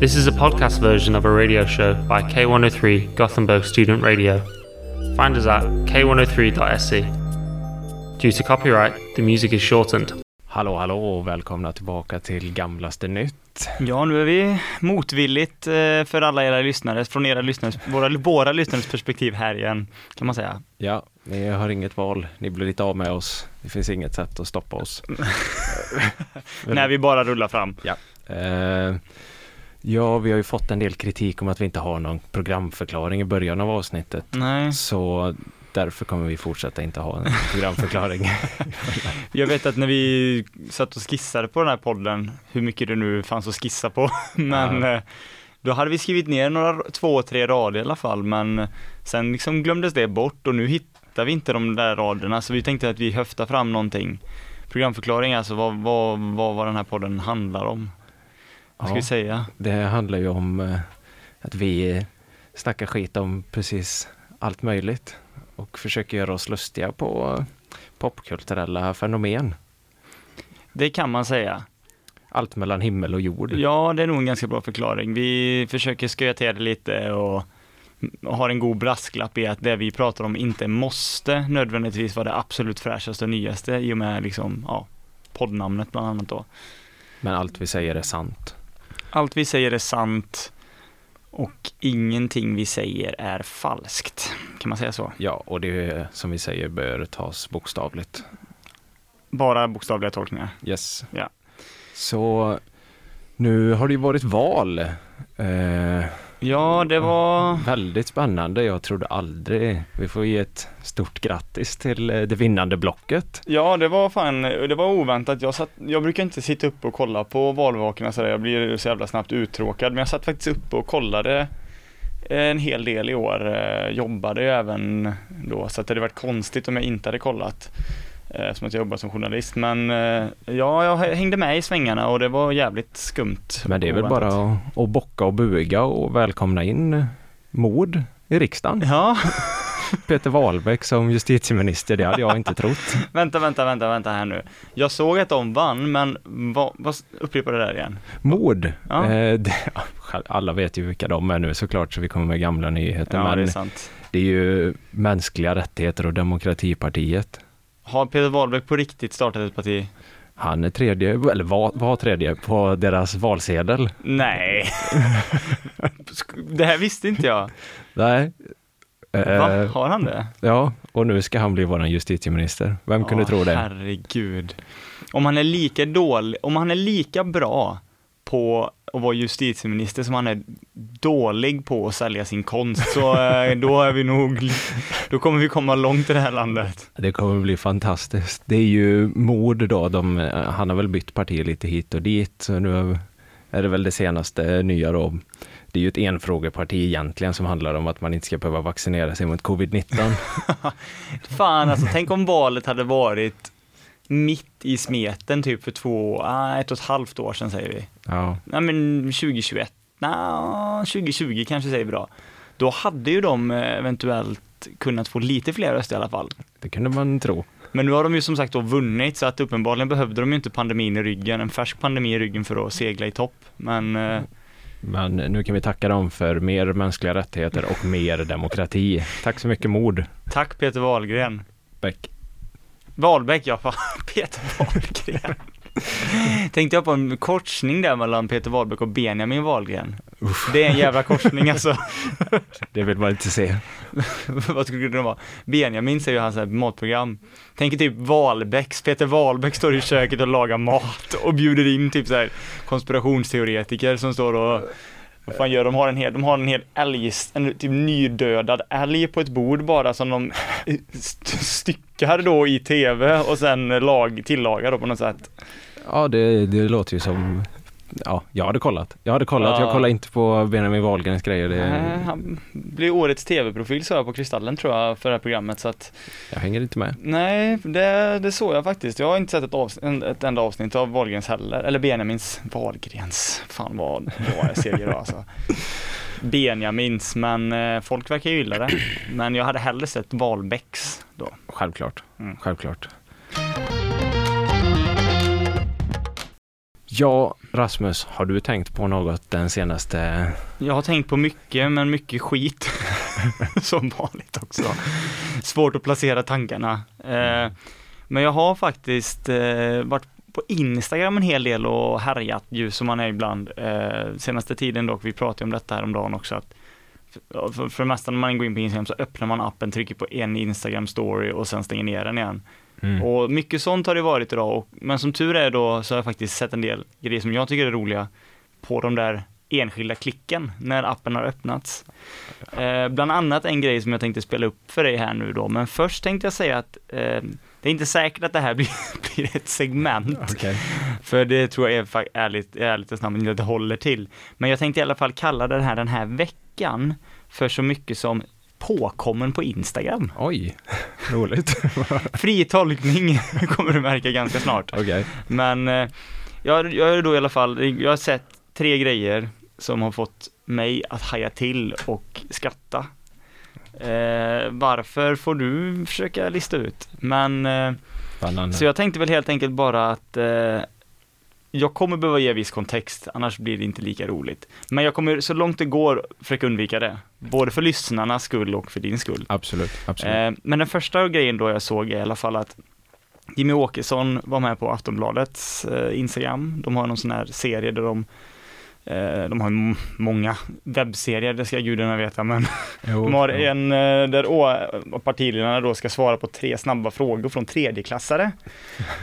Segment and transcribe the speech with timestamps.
[0.00, 4.42] This is a podcast version of a radio show by K103 Gothenburg Student Radio.
[5.16, 7.00] Find us at k103.se.
[8.18, 10.12] Due to copyright, the music is shortened.
[10.46, 13.68] Hallå, hallå och välkomna tillbaka till Gamlaste Nytt.
[13.80, 15.72] Ja, nu är vi motvilligt eh,
[16.04, 20.34] för alla era lyssnare, från era lyssnares, våra, våra lyssnares perspektiv här igen, kan man
[20.34, 20.62] säga.
[20.78, 22.26] Ja, ni har inget val.
[22.38, 23.48] Ni blir lite av med oss.
[23.62, 25.02] Det finns inget sätt att stoppa oss.
[26.66, 27.76] När vi bara rullar fram.
[27.82, 27.96] Ja.
[28.34, 28.94] Eh,
[29.88, 33.20] ja, vi har ju fått en del kritik om att vi inte har någon programförklaring
[33.20, 34.24] i början av avsnittet.
[34.30, 34.72] Nej.
[34.72, 35.34] Så
[35.72, 38.22] därför kommer vi fortsätta inte ha en programförklaring.
[39.32, 42.96] Jag vet att när vi satt och skissade på den här podden, hur mycket det
[42.96, 44.94] nu fanns att skissa på, men Ja.
[44.94, 45.00] eh,
[45.60, 48.66] då hade vi skrivit ner några, två, tre rader i alla fall, men
[49.04, 52.62] sen liksom glömdes det bort och nu hittar vi inte de där raderna, så vi
[52.62, 54.18] tänkte att vi höftar fram någonting.
[54.68, 57.90] Programförklaring, alltså vad, vad, vad, vad den här podden handlar om.
[58.76, 59.00] Vad ska Ja.
[59.00, 59.46] vi säga?
[59.56, 60.78] Det handlar ju om eh,
[61.40, 62.06] att vi
[62.54, 65.16] snackar skit om precis allt möjligt
[65.56, 67.44] och försöker göra oss lustiga på
[67.98, 69.54] popkulturella fenomen.
[70.72, 71.62] Det kan man säga.
[72.28, 73.52] Allt mellan himmel och jord.
[73.52, 75.14] Ja, det är nog en ganska bra förklaring.
[75.14, 77.42] Vi försöker sköja till det lite och
[78.22, 82.24] och har en god brasklapp i att det vi pratar om inte måste nödvändigtvis vara
[82.24, 84.86] det absolut fräschaste och nyaste i och med liksom, ja,
[85.32, 86.44] poddnamnet bland annat då.
[87.20, 88.54] Men allt vi säger är sant.
[89.16, 90.52] Allt vi säger är sant
[91.30, 94.32] och ingenting vi säger är falskt.
[94.58, 95.12] Kan man säga så?
[95.16, 98.24] Ja, och det som vi säger bör tas bokstavligt.
[99.30, 100.48] Bara bokstavliga tolkningar.
[100.64, 101.04] Yes.
[101.10, 101.30] Ja.
[101.94, 102.58] Så
[103.36, 104.78] nu har det ju varit val.
[105.36, 106.04] Eh,
[106.40, 107.56] Ja, det var...
[107.66, 108.62] väldigt spännande.
[108.62, 113.42] Jag trodde aldrig vi får ge ett stort grattis till eh, det vinnande blocket.
[113.46, 115.42] Ja, det var fan, det var oväntat.
[115.42, 118.88] Jag, satt, jag brukar inte sitta upp och kolla på valvakorna sådär, jag blir så
[118.88, 119.92] jävla snabbt uttråkad.
[119.92, 121.48] Men jag satt faktiskt uppe och kollade
[122.30, 123.56] en hel del i år.
[123.56, 127.70] Eh, Jobbade ju även då, så det hade varit konstigt om jag inte hade kollat.
[128.30, 129.56] Eh, Som att jag jobbar som journalist.
[129.56, 133.46] Men eh, ja, jag hängde med i svängarna och det var jävligt skumt.
[133.66, 134.30] Men det är väl Oväntat.
[134.30, 137.06] bara att, att bocka och buga och välkomna in
[137.50, 138.82] mord i riksdagen.
[138.88, 139.16] Ja,
[140.06, 142.96] Peter Wahlbeck som justitieminister, det hade jag inte trott.
[143.12, 144.42] vänta, vänta, vänta, vänta här nu.
[144.74, 146.18] Jag såg att de vann, men
[146.54, 147.98] vad, vad upprepa det där igen.
[148.22, 149.04] Mord, Ja.
[149.12, 149.52] eh, det,
[150.26, 153.18] alla vet ju vilka de är nu såklart så vi kommer med gamla nyheter.
[153.18, 153.90] Ja, men det är sant.
[154.10, 157.40] det är ju Mänskliga rättigheter och Demokratipartiet.
[157.86, 159.86] Har Peter Wahlbeck på riktigt startat ett parti?
[160.34, 163.88] Han är tredje, eller var, var tredje på deras valsedel.
[164.02, 164.64] Nej.
[166.50, 167.50] det här visste inte jag.
[167.94, 168.32] Nej.
[169.12, 169.20] Va?
[169.62, 170.26] Eh, Har han det?
[170.40, 172.76] ja, och nu ska han bli vår justitieminister.
[172.84, 173.54] Vem kunde Ja, tro det?
[173.54, 174.54] Herregud.
[175.12, 177.78] Om han är lika dålig, om han är lika bra
[178.30, 180.42] på att vara justitieminister som han är
[181.00, 184.50] dålig på att sälja sin konst, så eh, då är vi nog,
[185.10, 186.90] då kommer vi komma långt i det här landet.
[186.96, 188.42] Det kommer bli fantastiskt.
[188.44, 192.02] Det är ju mord då, de, eh, han har väl bytt parti lite hit och
[192.02, 192.42] dit.
[192.42, 192.98] Så nu
[193.50, 195.18] är det väl det senaste nya då.
[195.72, 199.14] Det är ju ett enfrågeparti egentligen som handlar om att man inte ska behöva vaccinera
[199.14, 200.12] sig mot covid-19.
[201.36, 203.52] Fan alltså, tänk om valet hade varit
[204.08, 207.86] mitt i smeten typ för två, ah, ett och ett halvt år sedan säger vi.
[208.06, 212.08] Ja, Nej men 2021, nej 2020 kanske säger vi då.
[212.56, 214.40] Då hade ju de eh, eventuellt
[214.78, 216.28] kunnat få lite fler röster i alla fall.
[216.60, 217.44] det kunde man tro.
[217.72, 220.36] Men nu har de ju som sagt då vunnit så att uppenbarligen behövde de ju
[220.36, 223.34] inte pandemin i ryggen, en färsk pandemi i ryggen för att segla i topp.
[223.56, 224.22] Men eh,
[224.80, 229.04] Men nu kan vi tacka dem för mer mänskliga rättigheter och mer demokrati.
[229.24, 231.42] Tack så mycket mord, tack Peter Wahlgren.
[231.80, 232.10] Beck.
[232.96, 233.74] Wahlbeck ja, fan
[234.14, 235.34] Peter Wahlgren.
[236.52, 239.96] Tänkte jag på en korsning där mellan Peter Wahlbeck och Benjamin Wahlgren.
[240.52, 241.76] Det är en jävla korsning alltså.
[242.72, 243.56] Det vill man inte se.
[244.48, 245.16] Vad skulle det vara?
[245.44, 247.18] Benjamin säger ju hans här matprogram.
[247.56, 252.06] Tänk typ Wahlbecks, Peter Wahlbeck står i köket och lagar mat och bjuder in typ
[252.06, 252.30] så här
[252.66, 254.62] konspirationsteoretiker som står och
[255.26, 255.74] vad fan gör de?
[255.74, 259.64] Har en hel, de har en hel älg, en typ nydödad älg på ett bord
[259.64, 260.32] bara som de
[260.92, 265.30] st- styckar då i tv och sen lag, tillagar då på något sätt.
[265.90, 267.42] Ja, det, det låter ju som...
[268.04, 268.96] Ja, jag hade kollat.
[269.02, 269.58] Jag hade kollat.
[269.58, 269.64] Ja.
[269.64, 271.48] Jag kollade inte på Benjamin Wahlgrens grejer.
[271.48, 275.18] Det, Nej, han blir årets tv-profil så jag på Kristallen tror jag för det här
[275.20, 275.92] programmet så att
[276.32, 276.94] Jag hänger inte med.
[277.02, 278.98] Nej, det, det såg jag faktiskt.
[278.98, 282.40] Jag har inte sett ett, avs- en- ett enda avsnitt av Wahlgrens heller, eller Benjamins,
[282.52, 284.04] Wahlgrens, fan vad,
[284.40, 285.24] vad jag ser då alltså.
[286.20, 288.68] Benjamins, men eh, folk verkar ju gilla det.
[289.14, 291.28] Men jag hade hellre sett Wahlbecks då.
[291.48, 292.02] Självklart.
[292.20, 292.36] Mm.
[292.36, 292.88] Självklart.
[296.88, 300.32] Ja, Rasmus, har du tänkt på något den senaste...
[300.58, 302.70] Jag har tänkt på mycket, men mycket skit.
[303.62, 304.62] Som vanligt också.
[305.42, 306.80] Svårt att placera tankarna.
[306.98, 307.52] Eh,
[308.08, 312.86] men jag har faktiskt eh, varit på Instagram en hel del och härjat ju som
[312.86, 313.50] man är ibland.
[313.56, 316.54] Eh, senaste tiden dock, vi pratade om detta här om dagen också, att
[317.54, 319.94] för, för det mesta när man går in på Instagram så öppnar man appen, trycker
[319.94, 322.42] på en Instagram story och sen stänger ner den igen.
[322.80, 323.02] Mm.
[323.02, 325.98] Och mycket sånt har det varit idag, och, men som tur är då så har
[325.98, 328.08] jag faktiskt sett en del grejer som jag tycker är roliga
[328.60, 331.84] på de där enskilda klicken när appen har öppnats.
[332.52, 335.48] Eh, bland annat en grej som jag tänkte spela upp för dig här nu då,
[335.48, 337.22] men först tänkte jag säga att eh,
[337.60, 338.68] det är inte säkert att det här blir,
[339.14, 340.56] blir ett segment, Okej.
[341.02, 344.08] för det tror jag är ärligt, ärligt och snabbt inte att det håller till.
[344.36, 346.94] Men jag tänkte i alla fall kalla den här den här veckan
[347.28, 348.22] för så mycket som
[348.66, 350.12] påkommen på Instagram.
[350.18, 350.56] Oj,
[351.10, 351.50] roligt.
[352.12, 353.18] Fri tolkning
[353.48, 354.70] kommer du märka ganska snart.
[354.72, 355.06] Okej.
[355.26, 355.88] Men eh,
[356.42, 358.24] jag, jag har då i alla fall, jag har sett
[358.54, 359.28] tre grejer
[359.58, 362.86] som har fått mig att haja till och skratta.
[363.80, 366.88] Eh, varför får du försöka lista ut.
[366.92, 367.72] Men, eh,
[368.52, 370.60] så jag tänkte väl helt enkelt bara att eh,
[371.58, 374.48] jag kommer behöva ge viss kontext, annars blir det inte lika roligt.
[374.70, 376.98] Men jag kommer så långt det går försöka undvika det.
[377.18, 379.24] Både för lyssnarnas skull och för din skull.
[379.28, 380.14] Absolut, absolut.
[380.14, 382.56] Eh, men den första grejen då jag såg är i alla fall att
[383.36, 386.62] Jimmy Åkesson var med på Aftonbladets eh, Instagram.
[386.64, 388.04] De har någon sån här serie där de
[389.28, 392.46] de har många webbserier, det ska gudarna veta, men
[392.88, 393.44] Jo, de har jo.
[393.44, 398.30] en eh, där å- partiledarna då ska svara på tre snabba frågor från tredjeklassare.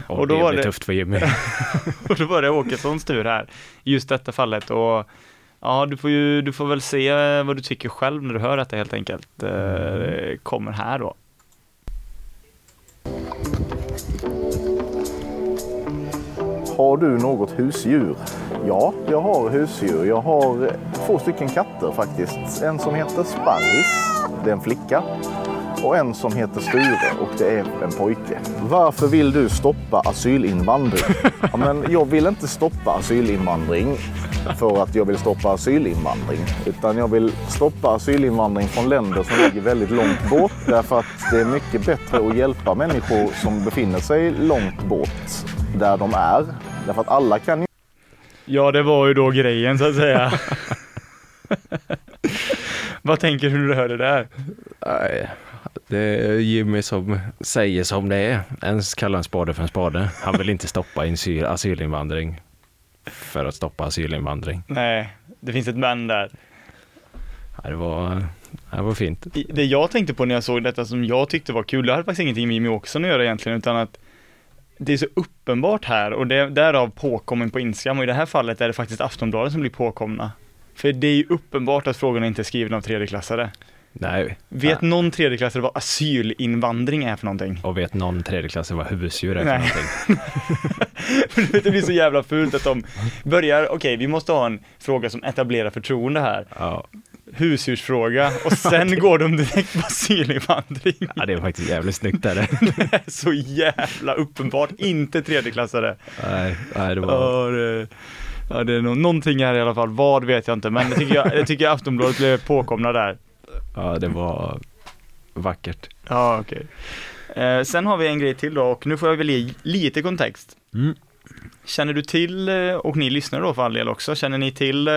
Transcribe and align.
Åh, 0.10 0.20
och 0.20 0.28
då 0.28 0.36
det 0.38 0.44
var 0.44 0.54
det- 0.54 0.64
tufft 0.64 0.86
för 0.86 0.94
Jimmy. 0.94 1.20
Och 2.10 2.16
då 2.16 2.26
var 2.26 2.42
det 2.42 2.50
Åkessons 2.50 3.06
tur 3.06 3.24
här, 3.26 3.48
i 3.84 3.94
just 3.94 4.10
detta 4.10 4.32
fallet. 4.32 4.70
Och 4.70 5.10
ja, 5.60 5.86
du 5.86 5.98
får 5.98 6.10
ju, 6.10 6.42
du 6.42 6.54
får 6.54 6.66
väl 6.68 6.82
se 6.82 7.08
eh, 7.10 7.44
vad 7.44 7.56
du 7.56 7.62
tycker 7.62 7.90
själv 7.90 8.24
när 8.24 8.34
du 8.34 8.40
hör 8.40 8.58
detta 8.58 8.76
helt 8.76 8.94
enkelt. 8.94 9.44
Eh, 9.44 9.50
Det 9.50 10.38
kommer 10.44 10.72
här 10.72 11.00
då. 11.00 11.14
Har 16.78 16.98
du 16.98 17.08
något 17.18 17.60
husdjur? 17.60 18.16
Ja, 18.68 18.94
jag 19.08 19.22
har 19.22 19.50
husdjur. 19.50 20.06
Jag 20.06 20.22
har 20.22 20.72
två 20.94 21.20
stycken 21.20 21.50
katter 21.50 21.92
faktiskt. 21.92 22.62
En 22.62 22.80
som 22.80 22.96
heter 22.96 23.24
Sparris, 23.24 24.22
det 24.44 24.50
är 24.50 24.54
en 24.54 24.62
flicka. 24.62 25.04
Och 25.84 25.98
en 25.98 26.14
som 26.14 26.34
heter 26.34 26.62
Sture 26.62 26.98
och 27.22 27.28
det 27.38 27.50
är 27.50 27.66
en 27.84 27.92
pojke. 27.98 28.40
Varför 28.70 29.08
vill 29.08 29.32
du 29.32 29.50
stoppa 29.50 30.00
asylinvandring? 30.06 31.16
Ja, 31.52 31.58
men 31.58 31.86
jag 31.90 32.06
vill 32.06 32.28
inte 32.28 32.48
stoppa 32.48 32.92
asylinvandring 32.92 33.98
för 34.58 34.84
att 34.84 34.96
jag 34.96 35.06
vill 35.06 35.18
stoppa 35.18 35.54
asylinvandring. 35.54 36.40
Utan 36.66 36.98
jag 36.98 37.08
vill 37.08 37.32
stoppa 37.50 37.96
asylinvandring 37.96 38.68
från 38.68 38.90
länder 38.90 39.24
som 39.24 39.38
ligger 39.44 39.62
väldigt 39.62 39.92
långt 39.92 40.30
bort. 40.30 40.52
Därför 40.68 41.00
att 41.00 41.06
det 41.32 41.42
är 41.42 41.46
mycket 41.46 41.86
bättre 41.86 42.28
att 42.28 42.36
hjälpa 42.36 42.76
människor 42.76 43.42
som 43.42 43.66
befinner 43.66 44.00
sig 44.00 44.32
långt 44.32 44.84
bort 44.84 45.46
där 45.80 45.98
de 45.98 46.14
är. 46.14 46.46
Därför 46.86 47.02
att 47.02 47.10
alla 47.10 47.40
kan 47.40 47.62
ju 47.62 47.68
Ja, 48.46 48.72
det 48.72 48.84
var 48.84 49.08
ju 49.08 49.14
då 49.14 49.30
grejen 49.30 49.78
så 49.78 49.90
att 49.90 49.96
säga. 49.96 50.34
Vad 53.02 53.20
tänker 53.20 53.50
du 53.50 53.58
när 53.58 53.68
du 53.68 53.74
hör 53.76 53.90
det 53.90 53.98
där? 53.98 54.28
Nej, 54.86 55.30
det 55.88 55.98
är 55.98 56.40
Jimmy 56.40 56.82
som 56.82 57.20
säger 57.42 57.84
som 57.84 58.10
det 58.10 58.16
är. 58.16 58.40
Ens 58.62 58.94
kallar 58.94 59.18
en 59.18 59.24
spade 59.24 59.54
för 59.54 59.62
en 59.62 59.68
spade. 59.68 60.10
Han 60.24 60.38
vill 60.38 60.50
inte 60.50 60.68
stoppa 60.68 61.06
asyl- 61.06 61.46
asylinvandring 61.46 62.42
för 63.06 63.46
att 63.46 63.56
stoppa 63.56 63.84
asylinvandring. 63.86 64.64
Nej, 64.68 65.10
det 65.40 65.54
finns 65.54 65.68
ett 65.68 65.78
men 65.78 66.08
där. 66.08 66.30
Ja, 67.64 67.70
Det 67.70 67.76
var, 67.76 68.24
det 68.72 68.82
var 68.82 68.94
fint. 68.94 69.28
Det 69.50 69.64
jag 69.66 69.92
tänkte 69.92 70.14
på 70.14 70.26
när 70.26 70.36
jag 70.36 70.44
såg 70.44 70.64
detta 70.64 70.86
som 70.86 71.06
jag 71.06 71.30
tyckte 71.30 71.54
var 71.54 71.64
kul, 71.64 71.86
det 71.86 71.92
hade 71.92 72.04
faktiskt 72.04 72.22
ingenting 72.22 72.48
med 72.48 72.54
Jimmy 72.54 72.70
Åkesson 72.70 73.04
att 73.04 73.10
göra 73.12 73.24
egentligen, 73.24 73.58
utan 73.58 73.76
att 73.76 74.00
det 74.78 74.94
är 74.94 74.98
så 74.98 75.08
uppenbart 75.14 75.86
här 75.86 76.14
och 76.14 76.28
det, 76.28 76.50
därav 76.50 76.88
påkommen 76.90 77.50
på 77.52 77.60
Instagram 77.60 77.98
och 77.98 78.04
i 78.04 78.08
det 78.08 78.14
här 78.14 78.26
fallet 78.26 78.62
är 78.62 78.68
det 78.68 78.74
faktiskt 78.74 79.02
Aftonbladet 79.02 79.52
som 79.52 79.62
blir 79.62 79.72
påkomna. 79.72 80.32
För 80.76 80.94
det 80.94 81.08
är 81.08 81.16
ju 81.16 81.26
uppenbart 81.30 81.88
att 81.88 81.98
frågorna 81.98 82.28
inte 82.28 82.42
är 82.42 82.44
skrivna 82.44 82.78
av 82.78 82.82
tredjeklassare. 82.82 83.52
Nej. 83.96 84.38
Vet 84.50 84.72
Ja. 84.82 84.88
någon 84.88 85.12
tredjeklassare 85.12 85.64
vad 85.64 85.78
asylinvandring 85.78 87.04
är 87.04 87.16
för 87.16 87.26
någonting? 87.26 87.60
Och 87.64 87.78
vet 87.78 87.94
någon 87.94 88.24
tredjeklassare 88.24 88.78
vad 88.78 88.88
husdjur 88.88 89.36
är 89.38 89.40
för 89.40 89.46
Nej. 89.46 89.60
någonting? 89.60 91.62
det 91.64 91.72
blir 91.72 91.82
så 91.82 91.92
jävla 91.92 92.24
fult 92.24 92.54
att 92.54 92.64
de 92.64 92.84
börjar, 93.24 93.68
okej 93.72 93.98
vi 93.98 94.08
måste 94.08 94.32
ha 94.32 94.46
en 94.46 94.60
fråga 94.80 95.10
som 95.10 95.24
etablerar 95.24 95.70
förtroende 95.70 96.20
här, 96.20 96.46
Ja. 96.60 96.88
Husdjursfråga 97.36 98.32
och 98.46 98.54
sen 98.54 99.00
går 99.00 99.20
de 99.20 99.38
direkt 99.38 99.74
på 99.74 99.80
asylinvandring. 99.80 100.96
ja, 101.16 101.26
det 101.26 101.34
är 101.34 101.38
faktiskt 101.42 101.70
jävligt 101.70 101.96
snyggt. 101.96 102.24
Där. 102.24 102.36
Det 102.78 102.94
är 102.94 103.12
så 103.12 103.34
jävla 103.34 104.14
uppenbart, 104.14 104.70
inte 104.78 105.22
tredjeklassare. 105.22 105.96
Nej, 106.24 106.56
nej, 106.76 106.96
det 106.96 107.02
var... 107.02 107.14
Ja, 107.14 107.58
det, 107.58 107.88
ja, 108.50 108.64
det 108.64 108.74
är 108.74 108.82
nå- 108.82 108.96
någonting 108.96 109.44
här 109.44 109.54
i 109.54 109.62
alla 109.62 109.76
fall, 109.76 109.90
vad 109.90 110.24
vet 110.26 110.48
jag 110.48 110.56
inte, 110.58 110.70
men 110.70 110.90
det 110.90 110.96
tycker 110.96 111.16
jag, 111.16 111.30
det 111.32 111.46
tycker 111.46 111.64
jag 111.66 111.74
Aftonbladet 111.74 112.18
blev 112.18 112.46
påkomna 112.46 112.92
där. 112.92 113.18
Ja, 113.76 113.98
det 114.00 114.08
var 114.08 114.60
vackert. 115.34 115.90
Ja, 116.10 116.40
okej. 116.40 116.68
Eh, 117.36 117.64
sen 117.64 117.86
har 117.86 117.98
vi 117.98 118.08
en 118.08 118.20
grej 118.20 118.36
till 118.36 118.54
då, 118.54 118.64
och 118.64 118.88
nu 118.88 118.98
får 118.98 119.10
jag 119.10 119.18
väl 119.18 119.30
ge 119.30 119.54
lite 119.64 120.02
kontext. 120.02 120.58
Mm. 120.74 120.96
Känner 121.66 121.94
du 121.94 122.02
till, 122.02 122.50
eh, 122.50 122.74
och 122.74 122.96
ni 122.96 123.10
lyssnar 123.10 123.42
då 123.42 123.54
för 123.54 123.64
all 123.66 123.74
del 123.74 123.90
också, 123.90 124.16
känner 124.16 124.38
ni 124.38 124.52
till 124.52 124.88
eh, 124.88 124.94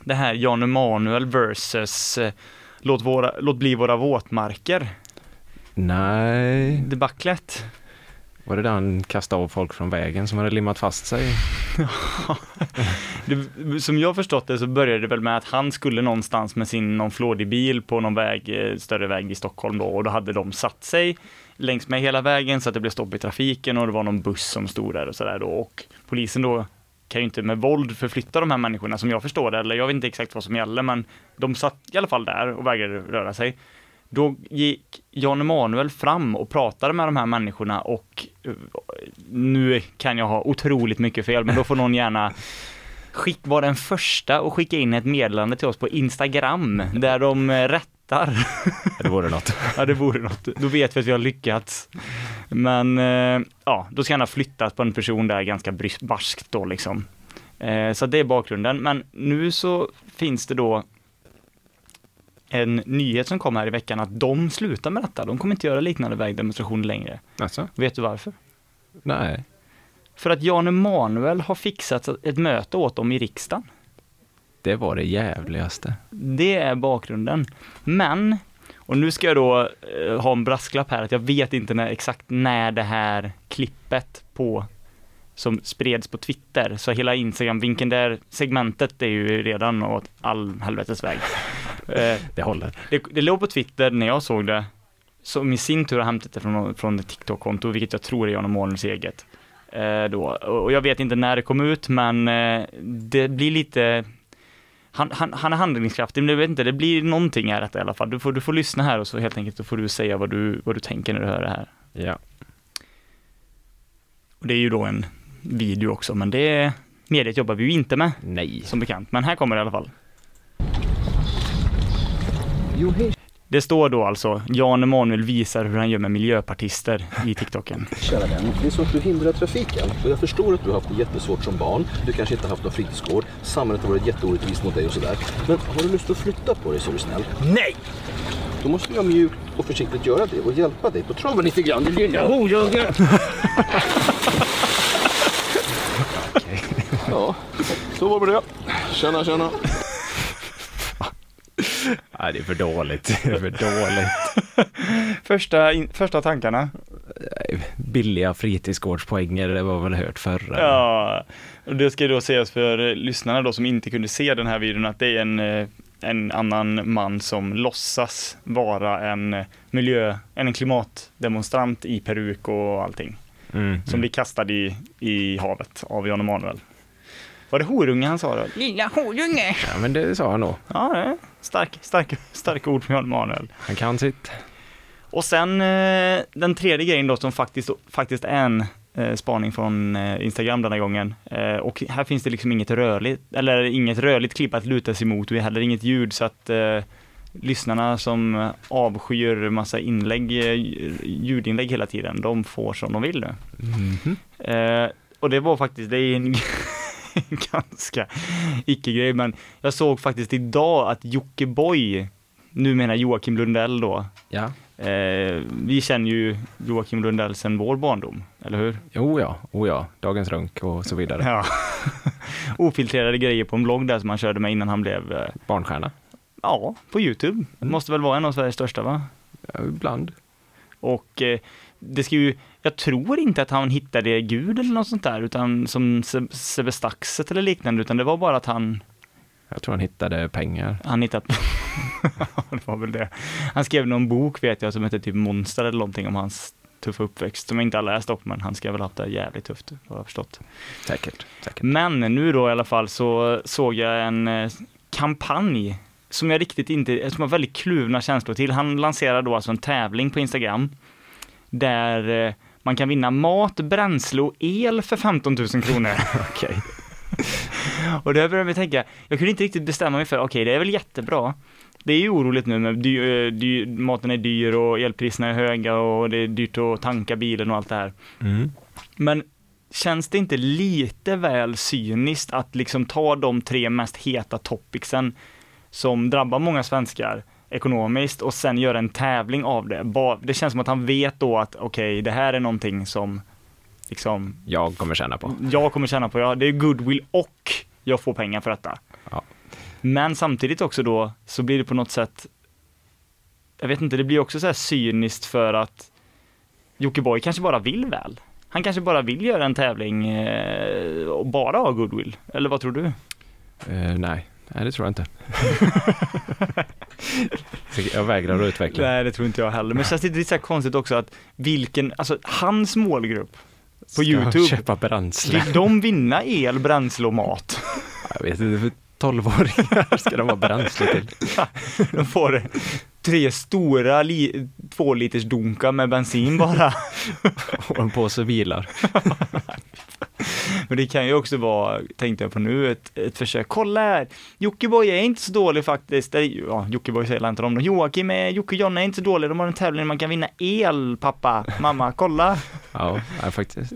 det 0.00 0.14
här 0.14 0.34
Jan 0.34 0.62
Emanuel 0.62 1.26
versus 1.26 2.18
eh, 2.18 2.32
låt, 2.80 3.02
våra, 3.02 3.32
låt 3.40 3.56
bli 3.56 3.74
våra 3.74 3.96
våtmarker, 3.96 4.88
Nej, 5.74 6.76
debaclet? 6.86 7.64
var 8.44 8.56
det 8.56 8.62
där 8.62 8.70
han 8.70 9.02
kastade 9.02 9.42
av 9.42 9.48
folk 9.48 9.74
från 9.74 9.90
vägen 9.90 10.28
som 10.28 10.38
hade 10.38 10.50
limmat 10.50 10.78
fast 10.78 11.06
sig? 11.06 11.22
Det, 13.26 13.80
som 13.80 13.98
jag 13.98 14.14
förstått 14.14 14.46
det 14.46 14.58
så 14.58 14.66
började 14.66 15.00
det 15.00 15.06
väl 15.06 15.20
med 15.20 15.36
att 15.36 15.44
han 15.44 15.72
skulle 15.72 16.02
någonstans 16.02 16.56
med 16.56 16.68
sin 16.68 16.96
någon 16.96 17.10
flådig 17.10 17.48
bil 17.48 17.82
på 17.82 18.00
någon 18.00 18.14
väg, 18.14 18.48
eh, 18.48 18.76
större 18.76 19.06
väg 19.06 19.30
i 19.30 19.34
Stockholm 19.34 19.78
då 19.78 19.84
och 19.84 20.04
då 20.04 20.10
hade 20.10 20.32
de 20.32 20.52
satt 20.52 20.84
sig 20.84 21.16
längs 21.56 21.88
med 21.88 22.00
hela 22.00 22.20
vägen 22.20 22.60
så 22.60 22.68
att 22.68 22.74
det 22.74 22.80
blev 22.80 22.90
stopp 22.90 23.14
i 23.14 23.18
trafiken 23.18 23.78
och 23.78 23.86
det 23.86 23.92
var 23.92 24.02
någon 24.02 24.20
buss 24.20 24.44
som 24.50 24.68
stod 24.68 24.94
där 24.94 25.08
och 25.08 25.16
sådär 25.16 25.38
då 25.38 25.46
och 25.46 25.84
polisen 26.08 26.42
då 26.42 26.66
kan 27.08 27.20
ju 27.20 27.24
inte 27.24 27.42
med 27.42 27.58
våld 27.58 27.96
förflytta 27.96 28.40
de 28.40 28.50
här 28.50 28.58
människorna 28.58 28.98
som 28.98 29.10
jag 29.10 29.22
förstår 29.22 29.50
det, 29.50 29.58
eller 29.58 29.74
jag 29.74 29.86
vet 29.86 29.94
inte 29.94 30.06
exakt 30.06 30.34
vad 30.34 30.44
som 30.44 30.56
gäller 30.56 30.82
men 30.82 31.04
de 31.36 31.54
satt 31.54 31.78
i 31.92 31.98
alla 31.98 32.06
fall 32.06 32.24
där 32.24 32.52
och 32.52 32.66
vägrade 32.66 32.98
röra 32.98 33.34
sig. 33.34 33.56
Då 34.08 34.34
gick 34.50 35.02
Jan 35.10 35.40
Emanuel 35.40 35.90
fram 35.90 36.36
och 36.36 36.50
pratade 36.50 36.92
med 36.94 37.08
de 37.08 37.16
här 37.16 37.26
människorna 37.26 37.80
och 37.80 38.26
eh, 38.42 38.52
nu 39.30 39.80
kan 39.96 40.18
jag 40.18 40.26
ha 40.26 40.40
otroligt 40.40 40.98
mycket 40.98 41.26
fel, 41.26 41.44
men 41.44 41.56
då 41.56 41.64
får 41.64 41.76
någon 41.76 41.94
gärna 41.94 42.32
skick, 43.12 43.38
var 43.42 43.62
den 43.62 43.74
första 43.74 44.40
att 44.40 44.52
skicka 44.52 44.76
in 44.76 44.94
ett 44.94 45.04
meddelande 45.04 45.56
till 45.56 45.68
oss 45.68 45.76
på 45.76 45.88
Instagram 45.88 46.82
där 46.94 47.18
de 47.18 47.50
eh, 47.50 47.68
rätt 47.68 47.88
rättar. 48.04 48.46
Det 49.02 49.08
vore 49.08 49.28
något. 49.28 49.52
ja, 49.76 49.86
det 49.86 49.94
vore 49.94 50.18
något. 50.18 50.44
Då 50.44 50.68
vet 50.68 50.96
vi 50.96 51.00
att 51.00 51.06
vi 51.06 51.10
har 51.10 51.18
lyckats. 51.18 51.88
Men 52.48 52.98
eh, 52.98 53.46
ja, 53.64 53.88
då 53.90 54.04
ska 54.04 54.14
han 54.14 54.20
ha 54.20 54.26
flyttat 54.26 54.76
på 54.76 54.82
en 54.82 54.92
person 54.92 55.26
där 55.26 55.42
ganska 55.42 55.72
barskt 56.00 56.46
då 56.50 56.64
liksom. 56.64 57.04
Eh, 57.58 57.92
så 57.92 58.06
det 58.06 58.18
är 58.18 58.24
bakgrunden. 58.24 58.76
Men 58.76 59.04
nu 59.12 59.50
så 59.50 59.88
finns 60.16 60.46
det 60.46 60.54
då 60.54 60.82
en 62.48 62.76
nyhet 62.76 63.28
som 63.28 63.38
kom 63.38 63.56
här 63.56 63.66
i 63.66 63.70
veckan 63.70 64.00
att 64.00 64.20
de 64.20 64.50
slutar 64.50 64.90
med 64.90 65.02
detta. 65.02 65.24
De 65.24 65.38
kommer 65.38 65.54
inte 65.54 65.66
göra 65.66 65.80
liknande 65.80 66.16
vägdemonstrationer 66.16 66.84
längre. 66.84 67.20
Alltså? 67.38 67.68
Vet 67.74 67.94
du 67.94 68.02
varför? 68.02 68.32
Nej. 69.02 69.44
För 70.16 70.30
att 70.30 70.42
Jan 70.42 70.68
Emanuel 70.68 71.40
har 71.40 71.54
fixat 71.54 72.08
ett 72.22 72.38
möte 72.38 72.76
åt 72.76 72.96
dem 72.96 73.12
i 73.12 73.18
riksdagen. 73.18 73.62
Det 74.64 74.76
var 74.76 74.96
det 74.96 75.02
jävligaste. 75.02 75.94
Det 76.10 76.54
är 76.56 76.74
bakgrunden. 76.74 77.46
Men, 77.84 78.36
och 78.76 78.96
nu 78.98 79.10
ska 79.10 79.26
jag 79.26 79.36
då 79.36 79.68
eh, 80.08 80.20
ha 80.20 80.32
en 80.32 80.44
brasklapp 80.44 80.90
här, 80.90 81.02
att 81.02 81.12
jag 81.12 81.18
vet 81.18 81.52
inte 81.52 81.74
när, 81.74 81.86
exakt 81.86 82.24
när 82.28 82.72
det 82.72 82.82
här 82.82 83.32
klippet 83.48 84.24
på 84.34 84.64
som 85.34 85.60
spreds 85.62 86.08
på 86.08 86.18
Twitter, 86.18 86.76
så 86.76 86.92
hela 86.92 87.14
Instagram-vinkeln 87.14 87.90
där, 87.90 88.18
segmentet 88.28 89.02
är 89.02 89.06
ju 89.06 89.42
redan 89.42 89.82
åt 89.82 90.10
all 90.20 90.60
helvetes 90.60 91.04
väg. 91.04 91.18
Eh, 91.88 92.18
Det 92.34 92.42
håller. 92.42 92.72
det, 92.90 93.02
det 93.10 93.20
låg 93.22 93.40
på 93.40 93.46
Twitter 93.46 93.90
när 93.90 94.06
jag 94.06 94.22
såg 94.22 94.46
det, 94.46 94.64
som 95.22 95.52
i 95.52 95.56
sin 95.56 95.84
tur 95.84 95.98
har 95.98 96.04
hämtat 96.04 96.32
det 96.32 96.40
från, 96.40 96.74
från 96.74 96.98
ett 96.98 97.08
TikTok-konto, 97.08 97.68
vilket 97.70 97.92
jag 97.92 98.02
tror 98.02 98.28
är 98.28 98.32
Jan 98.32 98.44
Emanuels 98.44 98.84
eget. 98.84 99.26
Eh, 99.68 100.04
då. 100.04 100.22
Och 100.24 100.72
jag 100.72 100.80
vet 100.80 101.00
inte 101.00 101.16
när 101.16 101.36
det 101.36 101.42
kom 101.42 101.60
ut, 101.60 101.88
men 101.88 102.28
eh, 102.28 102.64
det 102.82 103.28
blir 103.28 103.50
lite 103.50 104.04
han, 104.96 105.10
han, 105.12 105.32
han 105.32 105.52
är 105.52 105.56
handlingskraftig, 105.56 106.22
men 106.22 106.28
jag 106.28 106.36
vet 106.36 106.50
inte, 106.50 106.64
det 106.64 106.72
blir 106.72 107.02
någonting 107.02 107.52
här 107.52 107.70
i 107.74 107.78
alla 107.78 107.94
fall. 107.94 108.10
Du 108.10 108.18
får, 108.18 108.32
du 108.32 108.40
får 108.40 108.52
lyssna 108.52 108.82
här 108.82 108.98
och 108.98 109.08
så 109.08 109.18
helt 109.18 109.38
enkelt, 109.38 109.56
då 109.56 109.64
får 109.64 109.76
du 109.76 109.88
säga 109.88 110.16
vad 110.16 110.30
du, 110.30 110.60
vad 110.64 110.76
du 110.76 110.80
tänker 110.80 111.12
när 111.12 111.20
du 111.20 111.26
hör 111.26 111.42
det 111.42 111.48
här. 111.48 111.68
Ja. 111.92 112.18
Och 114.38 114.46
det 114.46 114.54
är 114.54 114.58
ju 114.58 114.70
då 114.70 114.84
en 114.84 115.06
video 115.42 115.90
också, 115.90 116.14
men 116.14 116.30
det 116.30 116.72
mediet 117.08 117.36
jobbar 117.36 117.54
vi 117.54 117.64
ju 117.64 117.70
inte 117.70 117.96
med, 117.96 118.12
Nej. 118.20 118.62
som 118.64 118.80
bekant. 118.80 119.12
Men 119.12 119.24
här 119.24 119.36
kommer 119.36 119.56
det 119.56 119.60
i 119.60 119.62
alla 119.62 119.70
fall. 119.70 119.90
Det 123.54 123.60
står 123.60 123.88
då 123.88 124.04
alltså, 124.04 124.42
Jan 124.48 124.82
Emanuel 124.82 125.22
visar 125.22 125.64
hur 125.64 125.78
han 125.78 125.90
gör 125.90 125.98
med 125.98 126.10
miljöpartister 126.10 127.04
i 127.26 127.34
TikToken. 127.34 127.86
Kära 128.00 128.20
vän, 128.20 128.44
det 128.62 128.66
är 128.66 128.70
så 128.70 128.82
att 128.82 128.92
du 128.92 129.00
hindrar 129.00 129.32
trafiken. 129.32 129.90
Och 130.04 130.10
jag 130.10 130.18
förstår 130.18 130.54
att 130.54 130.64
du 130.64 130.70
har 130.70 130.74
haft 130.74 130.88
det 130.88 130.94
jättesvårt 130.94 131.44
som 131.44 131.56
barn. 131.56 131.84
Du 132.06 132.12
kanske 132.12 132.34
inte 132.34 132.46
har 132.46 132.50
haft 132.50 132.62
någon 132.62 132.72
fritidsgård. 132.72 133.24
Samhället 133.42 133.82
har 133.82 133.90
varit 133.90 134.06
jätteorättvist 134.06 134.64
mot 134.64 134.74
dig 134.74 134.86
och 134.86 134.92
sådär. 134.92 135.16
Men 135.48 135.58
har 135.58 135.82
du 135.82 135.88
lust 135.88 136.10
att 136.10 136.16
flytta 136.16 136.54
på 136.54 136.70
dig 136.72 136.80
så 136.80 136.90
är 136.90 136.92
du 136.92 136.98
snäll. 136.98 137.24
Nej! 137.54 137.76
Då 138.62 138.68
måste 138.68 138.94
jag 138.94 139.04
mjukt 139.04 139.34
och 139.56 139.64
försiktigt 139.64 140.06
göra 140.06 140.26
det 140.26 140.40
och 140.40 140.52
hjälpa 140.52 140.90
dig 140.90 141.02
på 141.02 141.14
traven 141.14 141.44
lite 141.44 141.62
grann, 141.62 141.84
din 141.84 141.94
lilla 141.94 142.26
horunge. 142.26 142.86
Ja, 147.10 147.34
så 147.98 148.08
var 148.08 148.26
det 148.26 148.32
det. 148.32 148.40
Tjena, 148.92 149.24
tjena. 149.24 149.50
Nej, 152.20 152.32
det 152.32 152.38
är 152.38 152.42
för 152.42 152.54
dåligt. 152.54 153.20
Det 153.24 153.30
är 153.30 153.38
för 153.38 153.50
dåligt. 153.50 154.68
Första, 155.24 155.72
in, 155.72 155.88
första 155.92 156.22
tankarna. 156.22 156.68
Billiga 157.76 158.34
fritidsgårdspoänger, 158.34 159.48
det 159.48 159.62
var 159.62 159.80
väl 159.80 159.94
hört 159.94 160.18
förr. 160.18 160.42
Ja, 160.50 161.24
och 161.64 161.76
det 161.76 161.90
ska 161.90 162.08
då 162.08 162.20
sägas 162.20 162.50
för 162.50 162.94
lyssnarna 162.94 163.42
då 163.42 163.52
som 163.52 163.66
inte 163.66 163.90
kunde 163.90 164.08
se 164.08 164.34
den 164.34 164.46
här 164.46 164.58
videon 164.58 164.86
att 164.86 164.98
det 164.98 165.16
är 165.16 165.20
en, 165.20 165.40
eh, 165.40 165.68
en 166.00 166.32
annan 166.32 166.92
man 166.92 167.20
som 167.20 167.52
låtsas 167.52 168.36
vara 168.44 169.12
en 169.12 169.34
eh, 169.34 169.46
miljö, 169.70 170.18
en 170.34 170.52
klimatdemonstrant 170.52 171.84
i 171.84 172.00
peruk 172.00 172.48
och 172.48 172.82
allting. 172.82 173.16
Mm. 173.52 173.86
Som 173.86 174.00
blir 174.00 174.10
kastad 174.10 174.50
i, 174.50 174.76
i 175.00 175.38
havet 175.38 175.84
av 175.86 176.08
Jan 176.08 176.20
Emanuel. 176.20 176.60
Var 177.54 177.58
det 177.58 177.64
horunge 177.64 178.06
han 178.06 178.18
sa 178.18 178.36
då? 178.36 178.46
Lilla 178.54 178.86
horunge! 178.94 179.56
Ja, 179.66 179.78
men 179.80 179.92
det 179.92 180.16
sa 180.16 180.30
han 180.30 180.40
nog. 180.40 180.54
Ja, 180.68 180.90
det 180.94 180.98
är 180.98 181.16
stark, 181.40 181.78
stark, 181.80 182.14
starka 182.32 182.70
ord 182.70 182.84
från 182.84 182.94
Jan 182.96 183.04
Emanuel. 183.04 183.52
Han 183.58 183.76
kan 183.76 183.98
sitt. 183.98 184.30
Och 185.00 185.24
sen 185.24 185.60
eh, 185.60 186.20
den 186.34 186.54
tredje 186.54 186.86
grejen 186.86 187.06
då 187.06 187.16
som 187.16 187.32
faktiskt, 187.32 187.70
faktiskt 187.90 188.24
är 188.24 188.28
en 188.28 188.64
eh, 188.94 189.14
spaning 189.14 189.52
från 189.52 189.96
eh, 189.96 190.24
Instagram 190.24 190.62
denna 190.62 190.78
gången. 190.78 191.14
Och 191.62 191.82
här 191.88 192.04
finns 192.04 192.22
det 192.22 192.30
liksom 192.30 192.52
inget 192.52 192.70
rörligt, 192.70 193.22
eller 193.34 193.62
inget 193.62 193.98
rörligt 193.98 194.34
klipp 194.34 194.54
att 194.54 194.66
luta 194.66 194.94
sig 194.94 195.06
mot 195.06 195.30
och 195.30 195.36
heller 195.36 195.60
inget 195.60 195.82
ljud 195.82 196.12
så 196.12 196.24
att 196.24 196.50
eh, 196.50 196.80
lyssnarna 197.32 197.98
som 197.98 198.50
avskyr 198.68 199.50
massa 199.50 199.78
inlägg, 199.78 200.32
ljudinlägg 201.02 201.70
hela 201.70 201.86
tiden, 201.86 202.20
de 202.20 202.44
får 202.44 202.72
som 202.72 202.92
de 202.92 203.02
vill 203.02 203.20
nu. 203.20 203.34
Mhm. 203.56 204.16
Eh, 204.38 204.90
och 205.20 205.30
det 205.30 205.40
var 205.40 205.56
faktiskt, 205.56 205.90
det 205.90 205.98
är 205.98 206.16
en 206.16 206.34
ganska 207.52 208.06
icke-grej, 208.66 209.12
men 209.12 209.34
jag 209.60 209.74
såg 209.74 210.00
faktiskt 210.00 210.32
idag 210.32 210.90
att 210.90 211.04
Jockiboi, 211.04 212.08
nu 212.50 212.74
menar 212.74 212.94
Joakim 212.94 213.36
Lundell 213.36 213.80
då, 213.80 214.04
Ja. 214.28 214.52
Eh, 214.76 215.42
vi 215.64 215.80
känner 215.80 216.10
ju 216.10 216.36
Joakim 216.66 217.02
Lundell 217.02 217.34
sedan 217.34 217.58
vår 217.58 217.76
barndom, 217.76 218.22
eller 218.44 218.58
hur? 218.58 218.78
Jo 218.92 219.20
ja, 219.20 219.36
oh 219.52 219.68
ja. 219.68 219.86
Dagens 220.00 220.28
runk 220.28 220.62
och 220.64 220.84
så 220.86 220.96
vidare. 220.96 221.22
Ja. 221.24 221.44
Ofiltrerade 222.58 223.18
grejer 223.18 223.44
på 223.44 223.56
en 223.56 223.62
blogg 223.62 223.86
där 223.86 223.98
som 223.98 224.08
han 224.08 224.18
körde 224.18 224.40
med 224.40 224.52
innan 224.52 224.68
han 224.68 224.82
blev, 224.82 225.12
eh, 225.12 225.28
Barnstjärna. 225.46 225.90
ja, 226.42 226.74
på 226.92 227.00
Youtube. 227.00 227.44
Det 227.58 227.66
måste 227.66 227.92
väl 227.92 228.00
vara 228.00 228.16
en 228.16 228.24
av 228.24 228.32
Sveriges 228.32 228.54
största 228.54 228.82
va? 228.82 229.02
Ja, 229.54 229.60
ibland. 229.64 230.12
Och 230.80 231.22
eh, 231.22 231.38
det 231.88 232.04
ska 232.04 232.14
ju, 232.16 232.34
jag 232.62 232.76
tror 232.76 233.18
inte 233.18 233.42
att 233.42 233.50
han 233.50 233.70
hittade 233.70 234.20
Gud 234.20 234.58
eller 234.58 234.72
något 234.74 234.88
sånt 234.88 235.02
där, 235.02 235.22
utan 235.22 235.66
som 235.66 236.02
Se- 236.02 236.28
Sebbe 236.30 236.72
Staxet 236.72 237.30
eller 237.30 237.42
liknande, 237.42 237.80
utan 237.82 237.96
det 237.96 238.04
var 238.04 238.16
bara 238.16 238.36
att 238.36 238.46
han, 238.46 238.82
Jag 239.48 239.62
tror 239.62 239.72
han 239.72 239.80
hittade 239.80 240.28
pengar. 240.28 240.76
han 240.84 241.02
hittade, 241.02 241.26
det 242.50 242.66
var 242.66 242.76
väl 242.76 242.92
det. 242.92 243.08
Han 243.54 243.64
skrev 243.64 243.86
någon 243.86 244.08
bok 244.08 244.42
vet 244.44 244.62
jag 244.62 244.72
som 244.72 244.84
hette 244.84 245.00
typ 245.00 245.14
Monster 245.14 245.64
eller 245.64 245.78
någonting 245.78 246.06
om 246.06 246.14
hans 246.14 246.54
tuffa 246.80 247.02
uppväxt, 247.02 247.48
som 247.48 247.58
jag 247.58 247.66
inte 247.66 247.76
har 247.76 247.82
läst 247.82 248.10
upp, 248.10 248.24
men 248.24 248.40
han 248.40 248.54
ska 248.54 248.72
väl 248.72 248.80
ha 248.80 248.84
haft 248.84 248.96
det 248.96 249.06
jävligt 249.06 249.44
tufft, 249.44 249.72
har 249.88 249.96
jag 249.96 250.04
förstått. 250.04 250.40
Säkert. 250.86 251.26
Säkert. 251.40 251.62
Men 251.62 252.00
nu 252.00 252.32
då 252.32 252.48
i 252.48 252.52
alla 252.52 252.64
fall 252.64 252.88
så 252.88 253.40
såg 253.44 253.74
jag 253.74 254.06
en 254.06 254.28
eh, 254.28 254.50
kampanj 254.90 255.78
som 256.10 256.30
jag 256.30 256.40
riktigt 256.40 256.70
inte, 256.70 257.10
som 257.10 257.20
har 257.22 257.28
väldigt 257.28 257.56
kluvna 257.56 258.00
känslor 258.00 258.34
till. 258.34 258.50
Han 258.50 258.76
lanserar 258.76 259.22
då 259.22 259.34
alltså 259.34 259.50
en 259.50 259.58
tävling 259.58 260.10
på 260.10 260.20
Instagram 260.20 260.70
där 261.58 262.26
eh, 262.26 262.34
man 262.62 262.76
kan 262.76 262.88
vinna 262.88 263.10
mat, 263.10 263.60
bränsle 263.60 264.22
och 264.22 264.34
el 264.38 264.82
för 264.82 264.96
15 264.96 265.34
000 265.34 265.48
kronor. 265.48 265.90
Okej. 266.30 266.56
och 268.04 268.14
där 268.14 268.28
började 268.28 268.50
jag 268.50 268.56
tänka, 268.56 268.84
jag 269.08 269.18
kunde 269.18 269.30
inte 269.30 269.44
riktigt 269.44 269.66
bestämma 269.66 269.96
mig 269.96 270.06
för, 270.06 270.18
okej 270.18 270.44
det 270.44 270.54
är 270.54 270.58
väl 270.58 270.70
jättebra. 270.70 271.34
Det 271.84 271.92
är 271.92 272.00
ju 272.00 272.08
oroligt 272.08 272.46
nu 272.46 272.58
med 272.58 272.78
dy, 272.78 272.98
eh, 272.98 273.32
dy, 273.32 273.66
maten 273.66 274.10
är 274.10 274.16
dyr 274.16 274.54
och 274.54 274.80
elpriserna 274.80 275.28
är 275.28 275.32
höga 275.32 275.74
och 275.74 276.10
det 276.10 276.16
är 276.16 276.28
dyrt 276.28 276.58
att 276.58 276.82
tanka 276.82 277.16
bilen 277.16 277.50
och 277.50 277.56
allt 277.56 277.68
det 277.68 277.74
här. 277.74 277.92
Mm. 278.20 278.52
Men 278.96 279.22
känns 279.70 280.08
det 280.08 280.18
inte 280.18 280.36
lite 280.36 281.16
väl 281.16 281.56
cyniskt 281.56 282.32
att 282.32 282.54
liksom 282.54 282.86
ta 282.86 283.16
de 283.16 283.40
tre 283.42 283.70
mest 283.70 283.96
heta 283.96 284.38
topicsen 284.38 285.14
som 285.70 286.10
drabbar 286.10 286.38
många 286.38 286.62
svenskar 286.62 287.24
ekonomiskt 287.54 288.22
och 288.22 288.34
sen 288.34 288.58
göra 288.58 288.78
en 288.78 288.88
tävling 288.88 289.44
av 289.44 289.68
det? 289.68 289.84
Det 290.22 290.34
känns 290.34 290.52
som 290.52 290.60
att 290.60 290.66
han 290.66 290.86
vet 290.86 291.20
då 291.20 291.38
att 291.38 291.56
okej, 291.56 292.02
det 292.02 292.10
här 292.10 292.32
är 292.32 292.40
någonting 292.40 292.86
som 292.86 293.20
liksom 293.88 294.36
Jag 294.46 294.76
kommer 294.76 294.94
känna 294.94 295.18
på. 295.18 295.34
jag 295.50 295.72
kommer 295.72 295.86
tjäna 295.86 296.08
på, 296.08 296.20
ja, 296.20 296.34
det 296.34 296.46
är 296.46 296.52
goodwill 296.52 297.04
och 297.10 297.52
jag 297.84 298.00
får 298.00 298.14
pengar 298.14 298.40
för 298.40 298.50
detta. 298.50 298.78
Ja. 299.10 299.22
Men 299.80 300.16
samtidigt 300.16 300.60
också 300.60 300.82
då 300.82 301.12
så 301.26 301.42
blir 301.42 301.58
det 301.58 301.64
på 301.64 301.74
något 301.74 301.90
sätt, 301.90 302.26
jag 303.60 303.68
vet 303.68 303.80
inte, 303.80 303.96
det 303.96 304.04
blir 304.04 304.18
också 304.18 304.40
så 304.40 304.46
här 304.46 304.52
cyniskt 304.54 305.24
för 305.24 305.54
att 305.54 305.90
Jockiboi 306.78 307.20
kanske 307.20 307.42
bara 307.42 307.58
vill 307.58 307.86
väl. 307.86 308.20
Han 308.48 308.62
kanske 308.62 308.80
bara 308.82 309.02
vill 309.02 309.24
göra 309.24 309.44
en 309.44 309.54
tävling 309.54 310.08
eh, 310.08 311.06
och 311.06 311.26
bara 311.26 311.58
ha 311.58 311.70
goodwill. 311.70 312.16
Eller 312.34 312.48
vad 312.48 312.60
tror 312.60 312.72
du? 312.72 312.84
Eh, 313.72 313.94
nej. 313.98 314.26
Nej, 314.48 314.64
det 314.64 314.72
tror 314.72 314.86
jag 314.86 314.90
inte. 314.90 315.04
Jag 317.94 318.04
vägrar 318.04 318.34
att 318.40 318.46
utveckla. 318.48 318.82
Nej, 318.86 319.04
det 319.04 319.12
tror 319.12 319.26
inte 319.26 319.40
jag 319.40 319.50
heller. 319.50 319.74
Men 319.74 319.84
känns 319.84 320.02
det 320.02 320.08
lite 320.08 320.28
så 320.28 320.34
här 320.34 320.42
konstigt 320.42 320.74
också 320.74 320.94
att 320.94 321.10
vilken, 321.36 321.92
alltså 321.98 322.18
hans 322.22 322.76
målgrupp 322.76 323.36
på 323.96 324.04
YouTube, 324.04 324.46
köpa 324.46 324.76
bränsle. 324.76 325.40
vill 325.44 325.52
de 325.52 325.80
vinna 325.80 326.24
el, 326.24 326.58
bränsle 326.58 327.06
och 327.06 327.14
mat? 327.14 327.60
Jag 328.14 328.22
vet 328.22 328.40
inte, 328.40 328.60
för 328.60 328.70
12-åringar 329.08 329.96
ska 329.96 330.16
de 330.16 330.28
ha 330.28 330.36
bränsle 330.36 330.86
till. 330.86 331.08
De 331.92 332.06
får 332.06 332.42
tre 333.02 333.30
stora 333.32 334.02
li- 334.02 334.48
två 334.76 334.94
liters 334.94 335.22
dunkar 335.24 335.72
med 335.72 335.88
bensin 335.88 336.38
bara. 336.38 336.74
Och 337.68 337.78
en 337.78 337.90
påse 337.90 338.24
bilar. 338.24 338.68
Men 340.68 340.76
det 340.76 340.86
kan 340.86 341.06
ju 341.06 341.14
också 341.14 341.36
vara, 341.36 341.80
tänkte 341.96 342.24
jag 342.24 342.32
på 342.32 342.38
nu, 342.38 342.72
ett, 342.72 342.98
ett 342.98 343.18
försök. 343.18 343.48
Kolla 343.48 343.80
här! 343.80 344.08
Jockiboi 344.38 344.90
är 344.90 345.02
inte 345.02 345.22
så 345.22 345.32
dålig 345.32 345.64
faktiskt. 345.64 346.14
Ja, 346.48 346.66
Jockiboi 346.70 347.06
säger 347.06 347.28
inte 347.28 347.42
om 347.42 347.54
det. 347.54 347.64
Joakim 347.64 348.10
är, 348.10 348.28
Jocke 348.28 348.54
och 348.56 348.60
Jonna 348.60 348.80
är 348.80 348.84
inte 348.84 348.96
så 348.96 349.02
dåliga. 349.02 349.28
De 349.28 349.40
har 349.40 349.46
en 349.46 349.52
tävling 349.52 349.78
där 349.78 349.84
man 349.86 349.98
kan 349.98 350.10
vinna 350.10 350.28
el, 350.38 350.96
pappa, 351.00 351.44
mamma, 351.60 351.92
kolla! 351.92 352.38
Ja, 352.72 353.00
faktiskt. 353.30 353.72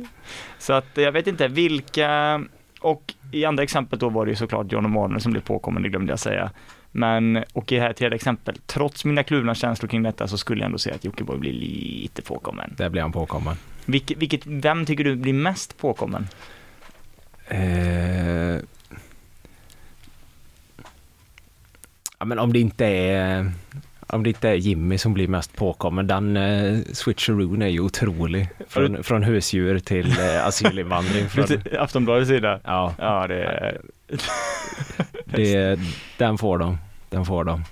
Så 0.59 0.73
att 0.73 0.87
jag 0.95 1.13
vet 1.13 1.27
inte, 1.27 1.49
vilka, 1.49 2.41
och 2.81 3.15
i 3.33 3.45
andra 3.45 3.63
exemplet 3.63 4.01
då 4.01 4.09
var 4.09 4.25
det 4.27 4.31
ju 4.31 4.37
såklart 4.37 4.73
John 4.73 4.85
Emanuel 4.85 5.21
som 5.21 5.33
blev 5.33 5.43
påkommen, 5.43 5.83
det 5.83 5.89
glömde 5.89 6.13
jag 6.13 6.19
säga. 6.19 6.51
Men, 6.93 7.45
och 7.53 7.73
i 7.73 7.75
det 7.75 7.81
här 7.81 7.93
tredje 7.93 8.17
exempel, 8.17 8.57
trots 8.67 9.05
mina 9.05 9.23
kluvna 9.23 9.55
känslor 9.55 9.89
kring 9.89 10.03
detta 10.03 10.29
så 10.29 10.39
skulle 10.39 10.61
jag 10.61 10.67
ändå 10.67 10.79
säga 10.79 10.95
att 10.95 11.05
Jockiboi 11.05 11.39
blir 11.39 11.53
lite 11.53 12.23
påkommen. 12.23 12.75
Där 12.77 12.89
blir 12.89 13.03
han 13.03 13.13
påkommen. 13.13 13.57
Vilket, 13.85 14.19
vilket, 14.19 14.47
vem 14.47 14.87
tycker 14.87 15.05
du 15.05 15.17
blir 15.17 15.33
mest 15.33 15.79
påkommen? 15.79 16.29
Eh, 17.49 18.61
ja, 22.19 22.25
men 22.25 22.39
om 22.39 22.53
det 22.53 22.59
inte 22.59 22.87
är 22.87 23.53
om 24.11 24.23
det 24.23 24.31
inte 24.31 24.49
är 24.49 24.55
Jimmy 24.55 24.99
som 24.99 25.15
blir 25.15 25.29
mest 25.29 25.57
påkommen, 25.57 26.07
den 26.07 26.37
eh, 26.37 26.79
switcheroon 26.93 27.63
är 27.63 27.69
ju 27.69 27.81
otrolig. 27.81 28.49
Från, 28.69 29.05
från 29.05 29.23
husdjur 29.23 29.79
till 29.79 30.21
eh, 30.21 30.47
asylinvandring. 30.47 31.29
Från, 31.29 31.47
Aftonbladets 31.79 32.29
sida? 32.29 32.61
ja, 32.65 32.95
Ja, 32.99 33.27
det. 33.27 33.79
Det, 35.35 35.79
den 36.17 36.39
får 36.39 36.59
de. 36.59 36.79
Den 37.11 37.25
får 37.25 37.45
de. 37.45 37.65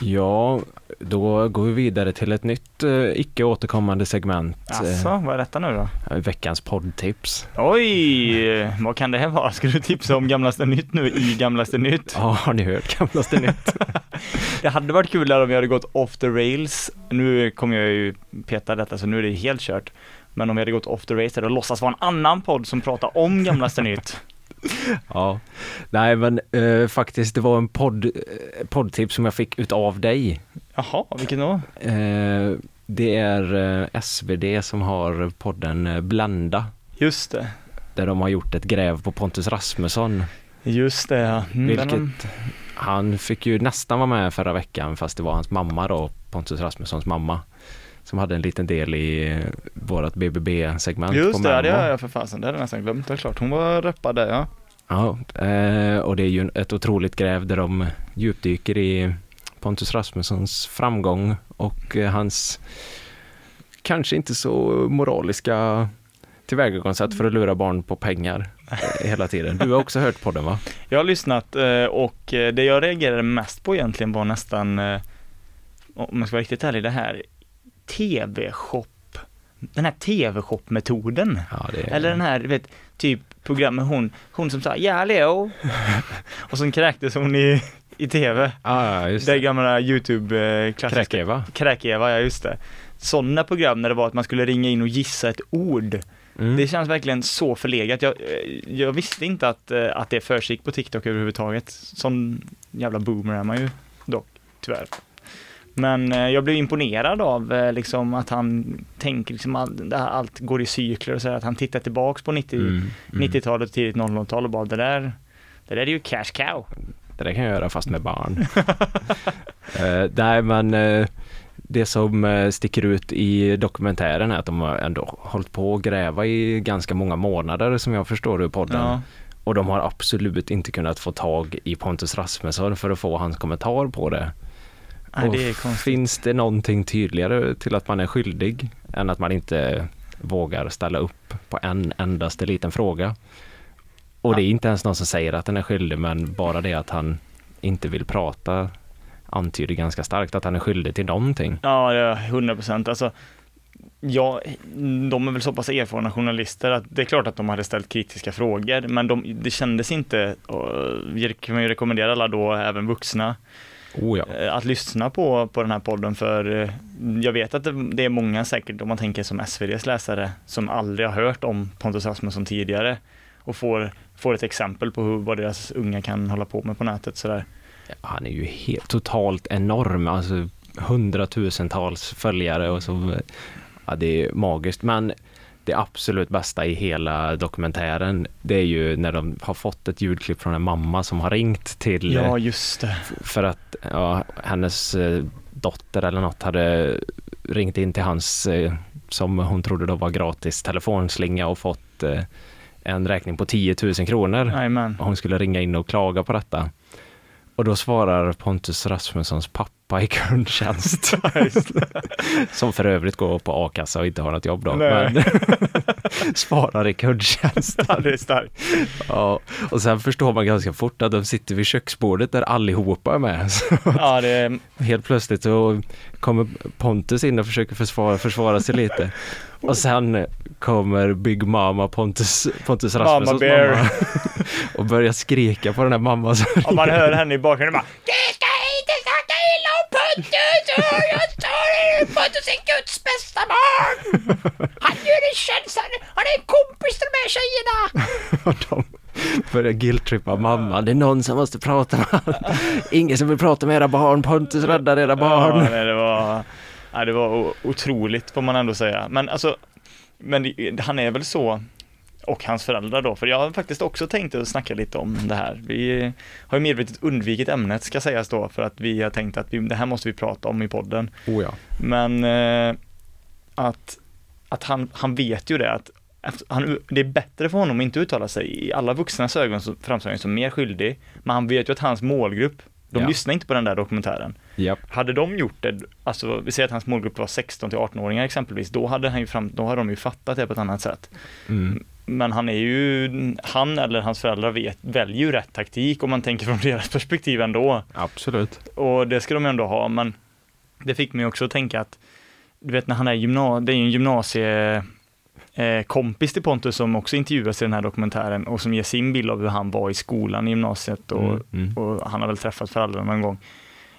Ja, 0.00 0.60
då 0.98 1.48
går 1.48 1.64
vi 1.64 1.72
vidare 1.72 2.12
till 2.12 2.32
ett 2.32 2.44
nytt 2.44 2.82
eh, 2.82 3.04
icke 3.04 3.44
återkommande 3.44 4.06
segment. 4.06 4.56
Alltså, 4.66 5.08
vad 5.24 5.34
är 5.34 5.38
detta 5.38 5.58
nu 5.58 5.66
då? 5.72 6.14
eh, 6.14 6.20
veckans 6.22 6.60
poddtips. 6.60 7.48
Oj, 7.56 8.64
vad 8.80 8.96
kan 8.96 9.10
det 9.10 9.18
här 9.18 9.28
vara? 9.28 9.50
Ska 9.52 9.68
du 9.68 9.80
tipsa 9.80 10.16
om 10.16 10.28
Gamlaste 10.28 10.66
Nytt 10.66 10.92
nu 10.94 11.08
i 11.08 11.36
Gamlaste 11.38 11.78
Nytt? 11.78 12.14
Ja, 12.18 12.38
har 12.40 12.52
ni 12.54 12.62
hört 12.62 12.98
Gamlaste 12.98 13.40
Nytt? 13.40 13.76
Det 14.62 14.68
hade 14.68 14.92
varit 14.92 15.10
kul 15.10 15.32
om 15.32 15.48
vi 15.48 15.54
hade 15.54 15.66
gått 15.66 15.90
off 15.92 16.16
the 16.16 16.28
rails. 16.28 16.90
Nu 17.10 17.50
kommer 17.50 17.76
jag 17.76 17.88
ju 17.90 18.14
peta 18.46 18.74
detta 18.76 18.98
så 18.98 19.06
nu 19.06 19.18
är 19.18 19.22
det 19.22 19.32
helt 19.32 19.60
kört. 19.60 19.92
Men 20.34 20.50
om 20.50 20.56
vi 20.56 20.60
hade 20.60 20.72
gått 20.72 20.86
off 20.86 21.06
the 21.06 21.14
där 21.14 21.44
och 21.44 21.50
låtsas 21.50 21.80
vara 21.80 21.92
en 21.92 22.08
annan 22.08 22.42
podd 22.42 22.66
som 22.66 22.80
pratar 22.80 23.18
om 23.18 23.44
Gamlaste 23.44 23.82
Nytt. 23.82 24.20
Ja, 25.14 25.40
nej 25.90 26.16
men 26.16 26.40
eh, 26.52 26.88
faktiskt 26.88 27.34
det 27.34 27.40
var 27.40 27.58
en 27.58 27.68
podd, 27.68 28.04
eh, 28.04 28.10
poddtips 28.68 29.14
som 29.14 29.24
jag 29.24 29.34
fick 29.34 29.58
utav 29.58 30.00
dig. 30.00 30.40
Jaha, 30.74 31.04
vilken 31.18 31.38
då? 31.40 31.60
Eh, 31.80 32.52
det 32.86 33.16
är 33.16 33.54
eh, 33.94 34.00
SvD 34.00 34.44
som 34.64 34.82
har 34.82 35.30
podden 35.38 35.86
eh, 35.86 36.00
Blända. 36.00 36.64
Just 36.96 37.30
det, 37.30 37.46
Där 37.94 38.06
de 38.06 38.20
har 38.20 38.28
gjort 38.28 38.54
ett 38.54 38.64
gräv 38.64 39.02
på 39.02 39.12
Pontus 39.12 39.48
Rasmusson. 39.48 40.24
just 40.62 41.08
det 41.08 41.18
ja. 41.18 41.44
Mm, 41.54 41.66
Vilket 41.66 41.90
den- 41.90 42.12
han 42.74 43.18
fick 43.18 43.46
ju 43.46 43.58
nästan 43.58 43.98
vara 43.98 44.06
med 44.06 44.34
förra 44.34 44.52
veckan 44.52 44.96
fast 44.96 45.16
det 45.16 45.22
var 45.22 45.32
hans 45.32 45.50
mamma 45.50 45.88
då, 45.88 46.10
Pontus 46.30 46.60
Rasmussons 46.60 47.06
mamma. 47.06 47.40
Som 48.04 48.18
hade 48.18 48.34
en 48.34 48.42
liten 48.42 48.66
del 48.66 48.94
i 48.94 49.30
eh, 49.30 49.38
vårat 49.74 50.14
BBB-segment 50.14 51.12
på 51.12 51.18
Just 51.18 51.42
det, 51.42 51.62
det 51.62 51.70
har 51.70 51.88
jag 51.88 52.00
för 52.00 52.08
fasen, 52.08 52.40
det 52.40 52.46
hade 52.46 52.58
jag 52.58 52.62
nästan 52.62 52.82
glömt. 52.82 53.08
Det 53.08 53.14
är 53.14 53.16
klart, 53.16 53.38
hon 53.38 53.50
var 53.50 53.82
rappad 53.82 54.14
där 54.14 54.28
ja. 54.28 54.46
Ja, 54.88 55.18
eh, 55.46 55.98
och 55.98 56.16
det 56.16 56.22
är 56.22 56.28
ju 56.28 56.50
ett 56.54 56.72
otroligt 56.72 57.16
gräv 57.16 57.46
där 57.46 57.56
de 57.56 57.86
djupdyker 58.14 58.78
i 58.78 59.14
Pontus 59.60 59.94
Rasmussons 59.94 60.66
framgång 60.66 61.36
och 61.48 61.96
eh, 61.96 62.10
hans 62.10 62.60
kanske 63.82 64.16
inte 64.16 64.34
så 64.34 64.86
moraliska 64.90 65.88
tillvägagångssätt 66.46 67.16
för 67.16 67.24
att 67.24 67.32
lura 67.32 67.54
barn 67.54 67.82
på 67.82 67.96
pengar 67.96 68.46
hela 69.00 69.28
tiden. 69.28 69.58
Du 69.58 69.70
har 69.70 69.80
också 69.80 70.00
hört 70.00 70.22
på 70.22 70.30
den 70.30 70.44
va? 70.44 70.58
Jag 70.88 70.98
har 70.98 71.04
lyssnat 71.04 71.56
och 71.90 72.20
det 72.26 72.64
jag 72.64 72.82
reagerade 72.82 73.22
mest 73.22 73.62
på 73.62 73.74
egentligen 73.74 74.12
var 74.12 74.24
nästan, 74.24 74.78
om 75.94 76.18
jag 76.18 76.28
ska 76.28 76.36
vara 76.36 76.40
riktigt 76.40 76.64
ärlig, 76.64 76.82
det 76.82 76.90
här 76.90 77.22
TV-shop, 77.86 78.86
den 79.60 79.84
här 79.84 79.92
TV-shop-metoden. 79.92 81.40
Ja, 81.50 81.70
det. 81.72 81.80
Eller 81.80 82.10
den 82.10 82.20
här, 82.20 82.40
vet, 82.40 82.68
typ 82.96 83.20
program 83.42 83.74
med 83.76 83.84
hon, 83.86 84.10
hon 84.32 84.50
som 84.50 84.60
sa 84.60 84.76
ja 84.76 85.04
Leo 85.04 85.50
och 86.50 86.58
sen 86.58 86.72
kräktes 86.72 87.14
hon 87.14 87.36
i, 87.36 87.62
i 87.96 88.08
TV. 88.08 88.52
Ja, 88.64 89.08
just 89.08 89.26
Det 89.26 89.32
det. 89.32 89.38
gamla 89.38 89.80
YouTube-klassiska. 89.80 91.04
Kräk-Eva. 91.04 91.44
Kräk-Eva, 91.52 92.10
ja 92.10 92.18
just 92.18 92.42
det. 92.42 92.58
Sådana 92.98 93.44
program 93.44 93.82
när 93.82 93.88
det 93.88 93.94
var 93.94 94.06
att 94.06 94.14
man 94.14 94.24
skulle 94.24 94.44
ringa 94.46 94.68
in 94.68 94.82
och 94.82 94.88
gissa 94.88 95.28
ett 95.28 95.40
ord. 95.50 95.98
Mm. 96.38 96.56
Det 96.56 96.68
känns 96.68 96.88
verkligen 96.88 97.22
så 97.22 97.54
förlegat. 97.54 98.02
Jag, 98.02 98.14
eh, 98.20 98.74
jag 98.74 98.92
visste 98.92 99.26
inte 99.26 99.48
att, 99.48 99.70
eh, 99.70 99.96
att 99.96 100.10
det 100.10 100.20
försiggick 100.20 100.64
på 100.64 100.70
TikTok 100.72 101.06
överhuvudtaget. 101.06 101.70
Sån 101.70 102.40
jävla 102.70 102.98
boomer 102.98 103.34
är 103.34 103.44
man 103.44 103.56
ju 103.60 103.70
dock, 104.06 104.26
tyvärr. 104.60 104.86
Men 105.74 106.12
eh, 106.12 106.28
jag 106.28 106.44
blev 106.44 106.56
imponerad 106.56 107.20
av 107.20 107.52
eh, 107.52 107.72
liksom 107.72 108.14
att 108.14 108.30
han 108.30 108.78
tänker 108.98 109.34
liksom 109.34 109.56
all, 109.56 109.92
allt 109.92 110.40
går 110.40 110.62
i 110.62 110.66
cykler 110.66 111.14
och 111.14 111.22
så 111.22 111.28
här, 111.28 111.36
att 111.36 111.44
han 111.44 111.56
tittar 111.56 111.80
tillbaks 111.80 112.22
på 112.22 112.32
90, 112.32 112.60
Mm, 112.60 112.82
mm. 113.12 113.28
90-talet 113.28 113.68
och 113.68 113.74
tidigt 113.74 113.96
00-tal 113.96 114.44
och 114.44 114.50
bara 114.50 114.64
det 114.64 114.76
där, 114.76 115.12
det 115.68 115.74
där 115.74 115.82
är 115.82 115.86
ju 115.86 115.98
cash 115.98 116.32
cow. 116.32 116.66
Det 117.18 117.24
där 117.24 117.32
kan 117.32 117.44
jag 117.44 117.52
göra 117.52 117.70
fast 117.70 117.88
med 117.88 118.02
barn. 118.02 118.46
uh, 118.56 120.10
nej 120.16 120.42
men 120.42 120.74
eh, 120.74 121.06
det 121.56 121.86
som 121.86 122.48
sticker 122.52 122.84
ut 122.84 123.12
i 123.12 123.56
dokumentären 123.56 124.30
är 124.30 124.38
att 124.38 124.46
de 124.46 124.60
har 124.60 124.76
ändå 124.76 125.18
hållit 125.18 125.52
på 125.52 125.74
att 125.74 125.82
gräva 125.82 126.26
i 126.26 126.60
ganska 126.60 126.94
många 126.94 127.16
månader 127.16 127.78
som 127.78 127.92
jag 127.92 128.08
förstår 128.08 128.44
i 128.44 128.48
podden. 128.48 128.80
Ja. 128.80 129.00
Och 129.44 129.54
de 129.54 129.68
har 129.68 129.78
absolut 129.78 130.50
inte 130.50 130.72
kunnat 130.72 130.98
få 130.98 131.12
tag 131.12 131.58
i 131.64 131.76
Pontus 131.76 132.14
Rasmusson 132.14 132.76
för 132.76 132.90
att 132.90 132.98
få 132.98 133.18
hans 133.18 133.36
kommentar 133.36 133.88
på 133.88 134.10
det. 134.10 134.32
Nej, 135.16 135.30
det 135.30 135.54
finns 135.76 136.18
det 136.18 136.32
någonting 136.32 136.84
tydligare 136.84 137.54
till 137.54 137.74
att 137.74 137.88
man 137.88 138.00
är 138.00 138.06
skyldig 138.06 138.70
än 138.92 139.10
att 139.10 139.18
man 139.18 139.32
inte 139.32 139.88
vågar 140.20 140.68
ställa 140.68 140.98
upp 140.98 141.34
på 141.48 141.58
en 141.62 141.92
endaste 141.98 142.46
liten 142.46 142.72
fråga? 142.72 143.16
Och 144.20 144.36
det 144.36 144.42
är 144.42 144.46
inte 144.46 144.68
ens 144.68 144.84
någon 144.84 144.94
som 144.94 145.06
säger 145.06 145.32
att 145.32 145.46
den 145.46 145.56
är 145.56 145.62
skyldig 145.62 145.98
men 145.98 146.32
bara 146.32 146.60
det 146.60 146.74
att 146.74 146.90
han 146.90 147.18
inte 147.60 147.88
vill 147.88 148.04
prata 148.04 148.70
antyder 149.26 149.74
ganska 149.74 150.04
starkt 150.04 150.34
att 150.34 150.44
han 150.44 150.56
är 150.56 150.60
skyldig 150.60 150.94
till 150.94 151.06
någonting. 151.06 151.58
Ja, 151.62 152.12
100 152.12 152.54
procent. 152.54 152.88
Alltså, 152.88 153.10
ja, 154.00 154.40
de 155.10 155.28
är 155.28 155.32
väl 155.32 155.42
så 155.42 155.52
pass 155.52 155.68
erfarna 155.68 156.10
journalister 156.10 156.70
att 156.70 156.84
det 156.88 157.02
är 157.02 157.06
klart 157.06 157.26
att 157.26 157.36
de 157.36 157.48
hade 157.48 157.64
ställt 157.64 157.88
kritiska 157.88 158.32
frågor, 158.32 158.88
men 158.88 159.06
de, 159.06 159.36
det 159.42 159.50
kändes 159.50 159.92
inte, 159.92 160.36
och 160.46 160.68
kan 161.40 161.54
man 161.54 161.62
ju 161.62 161.68
rekommendera 161.68 162.12
alla 162.12 162.28
då, 162.28 162.52
även 162.52 162.86
vuxna, 162.86 163.36
Oh 164.02 164.18
ja. 164.18 164.24
eh, 164.38 164.54
att 164.54 164.64
lyssna 164.64 165.10
på, 165.10 165.46
på 165.46 165.62
den 165.62 165.70
här 165.70 165.78
podden 165.78 166.14
för 166.14 166.62
eh, 166.62 166.70
jag 167.22 167.32
vet 167.32 167.54
att 167.54 167.64
det, 167.64 167.72
det 167.92 168.04
är 168.04 168.08
många 168.08 168.44
säkert, 168.44 168.80
om 168.80 168.88
man 168.88 168.98
tänker 168.98 169.22
som 169.22 169.40
SVDs 169.40 169.86
läsare, 169.86 170.30
som 170.46 170.68
aldrig 170.68 171.08
har 171.08 171.14
hört 171.22 171.44
om 171.44 171.70
Pontus 171.78 172.06
Rasmusson 172.06 172.44
tidigare 172.44 172.96
och 173.38 173.56
får, 173.56 173.92
får 174.16 174.34
ett 174.34 174.42
exempel 174.42 174.92
på 174.92 175.02
hur, 175.02 175.16
vad 175.16 175.36
deras 175.36 175.70
unga 175.70 176.02
kan 176.02 176.30
hålla 176.30 176.44
på 176.44 176.62
med 176.62 176.78
på 176.78 176.84
nätet 176.84 177.16
sådär. 177.16 177.44
Han 178.00 178.26
är 178.26 178.30
ju 178.30 178.44
helt, 178.44 178.88
totalt 178.88 179.46
enorm, 179.50 180.08
alltså 180.08 180.48
hundratusentals 180.76 182.14
följare 182.14 182.70
och 182.70 182.82
så. 182.82 183.14
Ja, 183.86 183.96
det 183.96 184.24
är 184.24 184.32
magiskt. 184.32 184.82
Men 184.82 185.12
det 185.64 185.74
absolut 185.74 186.28
bästa 186.28 186.66
i 186.66 186.74
hela 186.74 187.36
dokumentären, 187.36 188.26
det 188.42 188.54
är 188.54 188.64
ju 188.64 188.96
när 188.96 189.12
de 189.12 189.36
har 189.42 189.54
fått 189.54 189.88
ett 189.88 190.00
ljudklipp 190.00 190.40
från 190.42 190.54
en 190.54 190.62
mamma 190.62 191.02
som 191.02 191.20
har 191.20 191.30
ringt 191.30 191.78
till 191.78 192.12
Ja, 192.14 192.38
just 192.38 192.80
det. 192.80 192.96
för 193.20 193.42
att 193.42 193.76
ja, 193.90 194.24
hennes 194.44 194.94
eh, 194.94 195.24
dotter 195.50 196.04
eller 196.04 196.20
något 196.20 196.42
hade 196.42 196.96
ringt 197.42 197.78
in 197.78 197.92
till 197.92 198.02
hans, 198.02 198.46
eh, 198.46 198.72
som 199.08 199.38
hon 199.38 199.62
trodde 199.62 199.86
då 199.86 199.94
var 199.94 200.10
gratis 200.10 200.62
telefonslinga 200.62 201.46
och 201.46 201.58
fått 201.58 202.02
eh, 202.02 202.20
en 202.82 203.08
räkning 203.08 203.36
på 203.36 203.44
10 203.46 203.76
000 203.82 203.94
kronor. 203.94 204.46
Och 204.98 205.04
hon 205.06 205.16
skulle 205.16 205.38
ringa 205.38 205.60
in 205.60 205.74
och 205.74 205.88
klaga 205.88 206.22
på 206.22 206.32
detta. 206.32 206.70
Och 207.56 207.64
då 207.64 207.76
svarar 207.76 208.32
Pontus 208.32 208.86
Rasmussons 208.86 209.48
pappa 209.48 209.70
i 210.02 210.06
kundtjänst. 210.06 211.14
som 212.52 212.72
för 212.72 212.84
övrigt 212.84 213.16
går 213.16 213.38
på 213.38 213.52
a-kassa 213.66 214.00
och 214.00 214.06
inte 214.06 214.22
har 214.22 214.32
något 214.32 214.44
jobb 214.44 214.64
då. 214.64 214.72
Nej. 214.72 215.10
Men 215.14 215.24
svarar 216.34 216.88
i 216.88 216.94
kundtjänst. 216.94 217.80
Ja, 217.88 217.98
det 218.00 218.12
är 218.12 218.16
starkt. 218.16 218.60
Ja, 219.08 219.40
och 219.70 219.82
sen 219.82 220.00
förstår 220.00 220.32
man 220.32 220.46
ganska 220.46 220.72
fort 220.72 221.02
att 221.02 221.12
de 221.12 221.24
sitter 221.24 221.54
vid 221.54 221.66
köksbordet 221.66 222.32
där 222.32 222.42
allihopa 222.42 223.14
är 223.14 223.18
med. 223.18 223.50
Ja, 223.98 224.20
det 224.20 224.58
helt 224.78 225.04
plötsligt 225.04 225.42
så 225.42 225.80
kommer 226.20 226.46
Pontus 226.78 227.24
in 227.24 227.38
och 227.38 227.46
försöker 227.46 227.74
försvara, 227.74 228.18
försvara 228.18 228.60
sig 228.60 228.74
lite. 228.74 229.10
Och 229.60 229.76
sen 229.76 230.26
kommer 230.58 231.12
Big 231.12 231.42
Mama 231.42 231.88
Pontus, 231.88 232.48
Pontus 232.66 232.94
Rasmussons 232.94 233.40
Bear. 233.40 233.70
mamma 233.70 233.88
och 234.74 234.84
börjar 234.84 235.12
skrika 235.12 235.72
på 235.72 235.82
den 235.82 235.92
här 235.92 235.98
mamman. 235.98 236.36
Om 236.64 236.76
man 236.76 236.90
hör 236.90 237.12
henne 237.12 237.34
i 237.34 237.38
bakgrunden 237.38 237.72
bara 237.72 237.84
Jag 240.76 241.30
står 241.32 241.48
här, 241.48 242.04
Pontus 242.06 242.48
är 242.48 242.76
Guds 242.76 243.04
bästa 243.04 243.40
barn! 243.48 244.36
Han 244.80 244.96
gör 244.96 245.20
en 245.30 245.34
tjänst, 245.34 245.78
han, 245.78 245.90
han 246.14 246.24
är 246.24 246.38
en 246.40 246.44
kompis 246.46 246.98
till 246.98 247.08
de 247.12 247.18
här 247.22 247.28
tjejerna! 247.36 248.08
Och 248.44 248.56
de 248.68 248.84
börjar 249.52 249.72
guilt-trippa 249.72 250.36
mamman. 250.36 250.84
Det 250.84 250.90
är 250.90 250.94
någon 250.94 251.22
som 251.22 251.36
måste 251.36 251.58
prata 251.58 251.96
med 251.96 252.06
honom. 252.06 252.40
Ingen 252.90 253.18
som 253.18 253.28
vill 253.28 253.38
prata 253.38 253.66
med 253.66 253.76
era 253.76 253.88
barn. 253.88 254.22
Pontus 254.22 254.64
räddar 254.64 254.96
era 254.98 255.16
barn. 255.16 255.64
Ja, 255.64 255.70
nej, 255.70 255.84
det 255.84 255.94
var, 255.94 256.44
ja, 256.92 257.04
det 257.04 257.12
var 257.12 257.52
otroligt 257.62 258.30
får 258.30 258.42
man 258.42 258.56
ändå 258.56 258.74
säga. 258.74 259.06
Men 259.10 259.28
alltså, 259.28 259.56
men 260.18 260.42
det- 260.42 260.80
han 260.80 260.98
är 260.98 261.10
väl 261.10 261.24
så, 261.24 261.62
och 262.26 262.44
hans 262.44 262.64
föräldrar 262.64 263.02
då, 263.02 263.16
för 263.16 263.26
jag 263.26 263.38
har 263.38 263.50
faktiskt 263.50 263.82
också 263.82 264.06
tänkt 264.06 264.34
att 264.34 264.48
snacka 264.48 264.74
lite 264.74 264.98
om 264.98 265.18
det 265.28 265.34
här. 265.34 265.60
Vi 265.66 266.12
har 266.46 266.58
ju 266.58 266.62
medvetet 266.62 266.98
undvikit 267.00 267.48
ämnet 267.48 267.82
ska 267.82 268.00
sägas 268.00 268.28
då, 268.28 268.48
för 268.48 268.62
att 268.62 268.80
vi 268.80 269.02
har 269.02 269.10
tänkt 269.10 269.36
att 269.36 269.46
vi, 269.50 269.58
det 269.58 269.74
här 269.74 269.86
måste 269.86 270.08
vi 270.08 270.12
prata 270.14 270.48
om 270.48 270.62
i 270.62 270.68
podden. 270.68 271.10
Oh 271.26 271.42
ja. 271.42 271.54
Men 271.80 272.24
eh, 272.24 272.76
att, 273.54 273.98
att 274.48 274.64
han, 274.64 274.88
han 274.92 275.14
vet 275.14 275.50
ju 275.50 275.58
det 275.58 275.72
att 275.72 275.90
han, 276.48 276.78
det 276.88 277.00
är 277.00 277.04
bättre 277.04 277.48
för 277.48 277.58
honom 277.58 277.80
att 277.80 277.84
inte 277.84 278.00
uttala 278.00 278.28
sig. 278.28 278.66
I 278.66 278.72
alla 278.72 278.92
vuxnas 278.92 279.36
ögon 279.36 279.60
så 279.60 279.74
framstår 279.80 280.10
han 280.10 280.18
som 280.18 280.34
mer 280.34 280.50
skyldig. 280.50 280.98
Men 281.22 281.34
han 281.34 281.46
vet 281.46 281.68
ju 281.68 281.72
att 281.72 281.78
hans 281.78 282.02
målgrupp, 282.02 282.62
de 282.90 283.02
Ja. 283.02 283.08
lyssnar 283.08 283.34
inte 283.34 283.46
på 283.46 283.54
den 283.54 283.64
där 283.64 283.76
dokumentären. 283.76 284.38
Japp. 284.56 284.78
Hade 284.90 285.12
de 285.12 285.38
gjort 285.38 285.54
det, 285.60 285.80
alltså 286.04 286.40
vi 286.40 286.52
säger 286.52 286.64
att 286.64 286.70
hans 286.72 286.86
målgrupp 286.86 287.18
var 287.18 287.26
16 287.26 287.70
till 287.70 287.78
18-åringar 287.78 288.24
exempelvis, 288.24 288.70
då 288.70 288.86
hade 288.86 289.08
han 289.08 289.20
ju 289.20 289.26
fram, 289.26 289.50
då 289.54 289.66
hade 289.66 289.80
de 289.80 289.90
ju 289.90 289.96
fattat 289.96 290.36
det 290.36 290.46
på 290.46 290.52
ett 290.52 290.58
annat 290.58 290.80
sätt. 290.80 291.10
Mm. 291.48 291.84
Men 292.06 292.32
han 292.32 292.48
är 292.48 292.52
ju, 292.52 293.10
han 293.42 293.78
eller 293.78 294.00
hans 294.00 294.20
föräldrar 294.20 294.50
vet, 294.50 294.78
väljer 294.80 295.18
ju 295.18 295.32
rätt 295.32 295.52
taktik 295.52 296.02
om 296.02 296.10
man 296.10 296.22
tänker 296.22 296.46
från 296.46 296.58
deras 296.62 296.88
perspektiv 296.88 297.40
ändå. 297.40 297.82
Absolut. 297.92 298.68
Och 298.74 299.08
det 299.08 299.20
ska 299.20 299.34
de 299.34 299.46
ändå 299.46 299.66
ha, 299.66 299.88
men 299.88 300.14
det 300.84 300.94
fick 300.94 301.12
mig 301.12 301.26
också 301.26 301.44
att 301.44 301.50
tänka 301.50 301.80
att, 301.80 301.98
du 302.60 302.72
vet 302.72 302.86
när 302.86 302.94
han 302.94 303.08
är 303.08 303.12
gymna, 303.12 303.60
det 303.60 303.72
är 303.72 303.76
ju 303.76 303.82
en 303.82 303.90
gymnasie 303.90 304.82
eh, 305.54 305.82
kompis 305.86 306.32
till 306.32 306.42
Pontus 306.42 306.76
som 306.76 306.96
också 306.96 307.16
intervjuas 307.16 307.62
i 307.62 307.64
den 307.64 307.72
här 307.72 307.82
dokumentären 307.82 308.46
och 308.46 308.60
som 308.60 308.74
ger 308.74 308.82
sin 308.82 309.12
bild 309.12 309.30
av 309.30 309.40
hur 309.40 309.48
han 309.48 309.70
var 309.70 309.90
i 309.90 309.94
skolan 309.94 310.48
i 310.48 310.50
gymnasiet 310.50 311.12
och, 311.12 311.24
Mm, 311.24 311.42
mm. 311.52 311.76
och 311.76 312.10
han 312.10 312.20
har 312.20 312.28
väl 312.28 312.36
träffat 312.36 312.70
föräldrarna 312.70 313.12
någon 313.12 313.22
gång. 313.22 313.38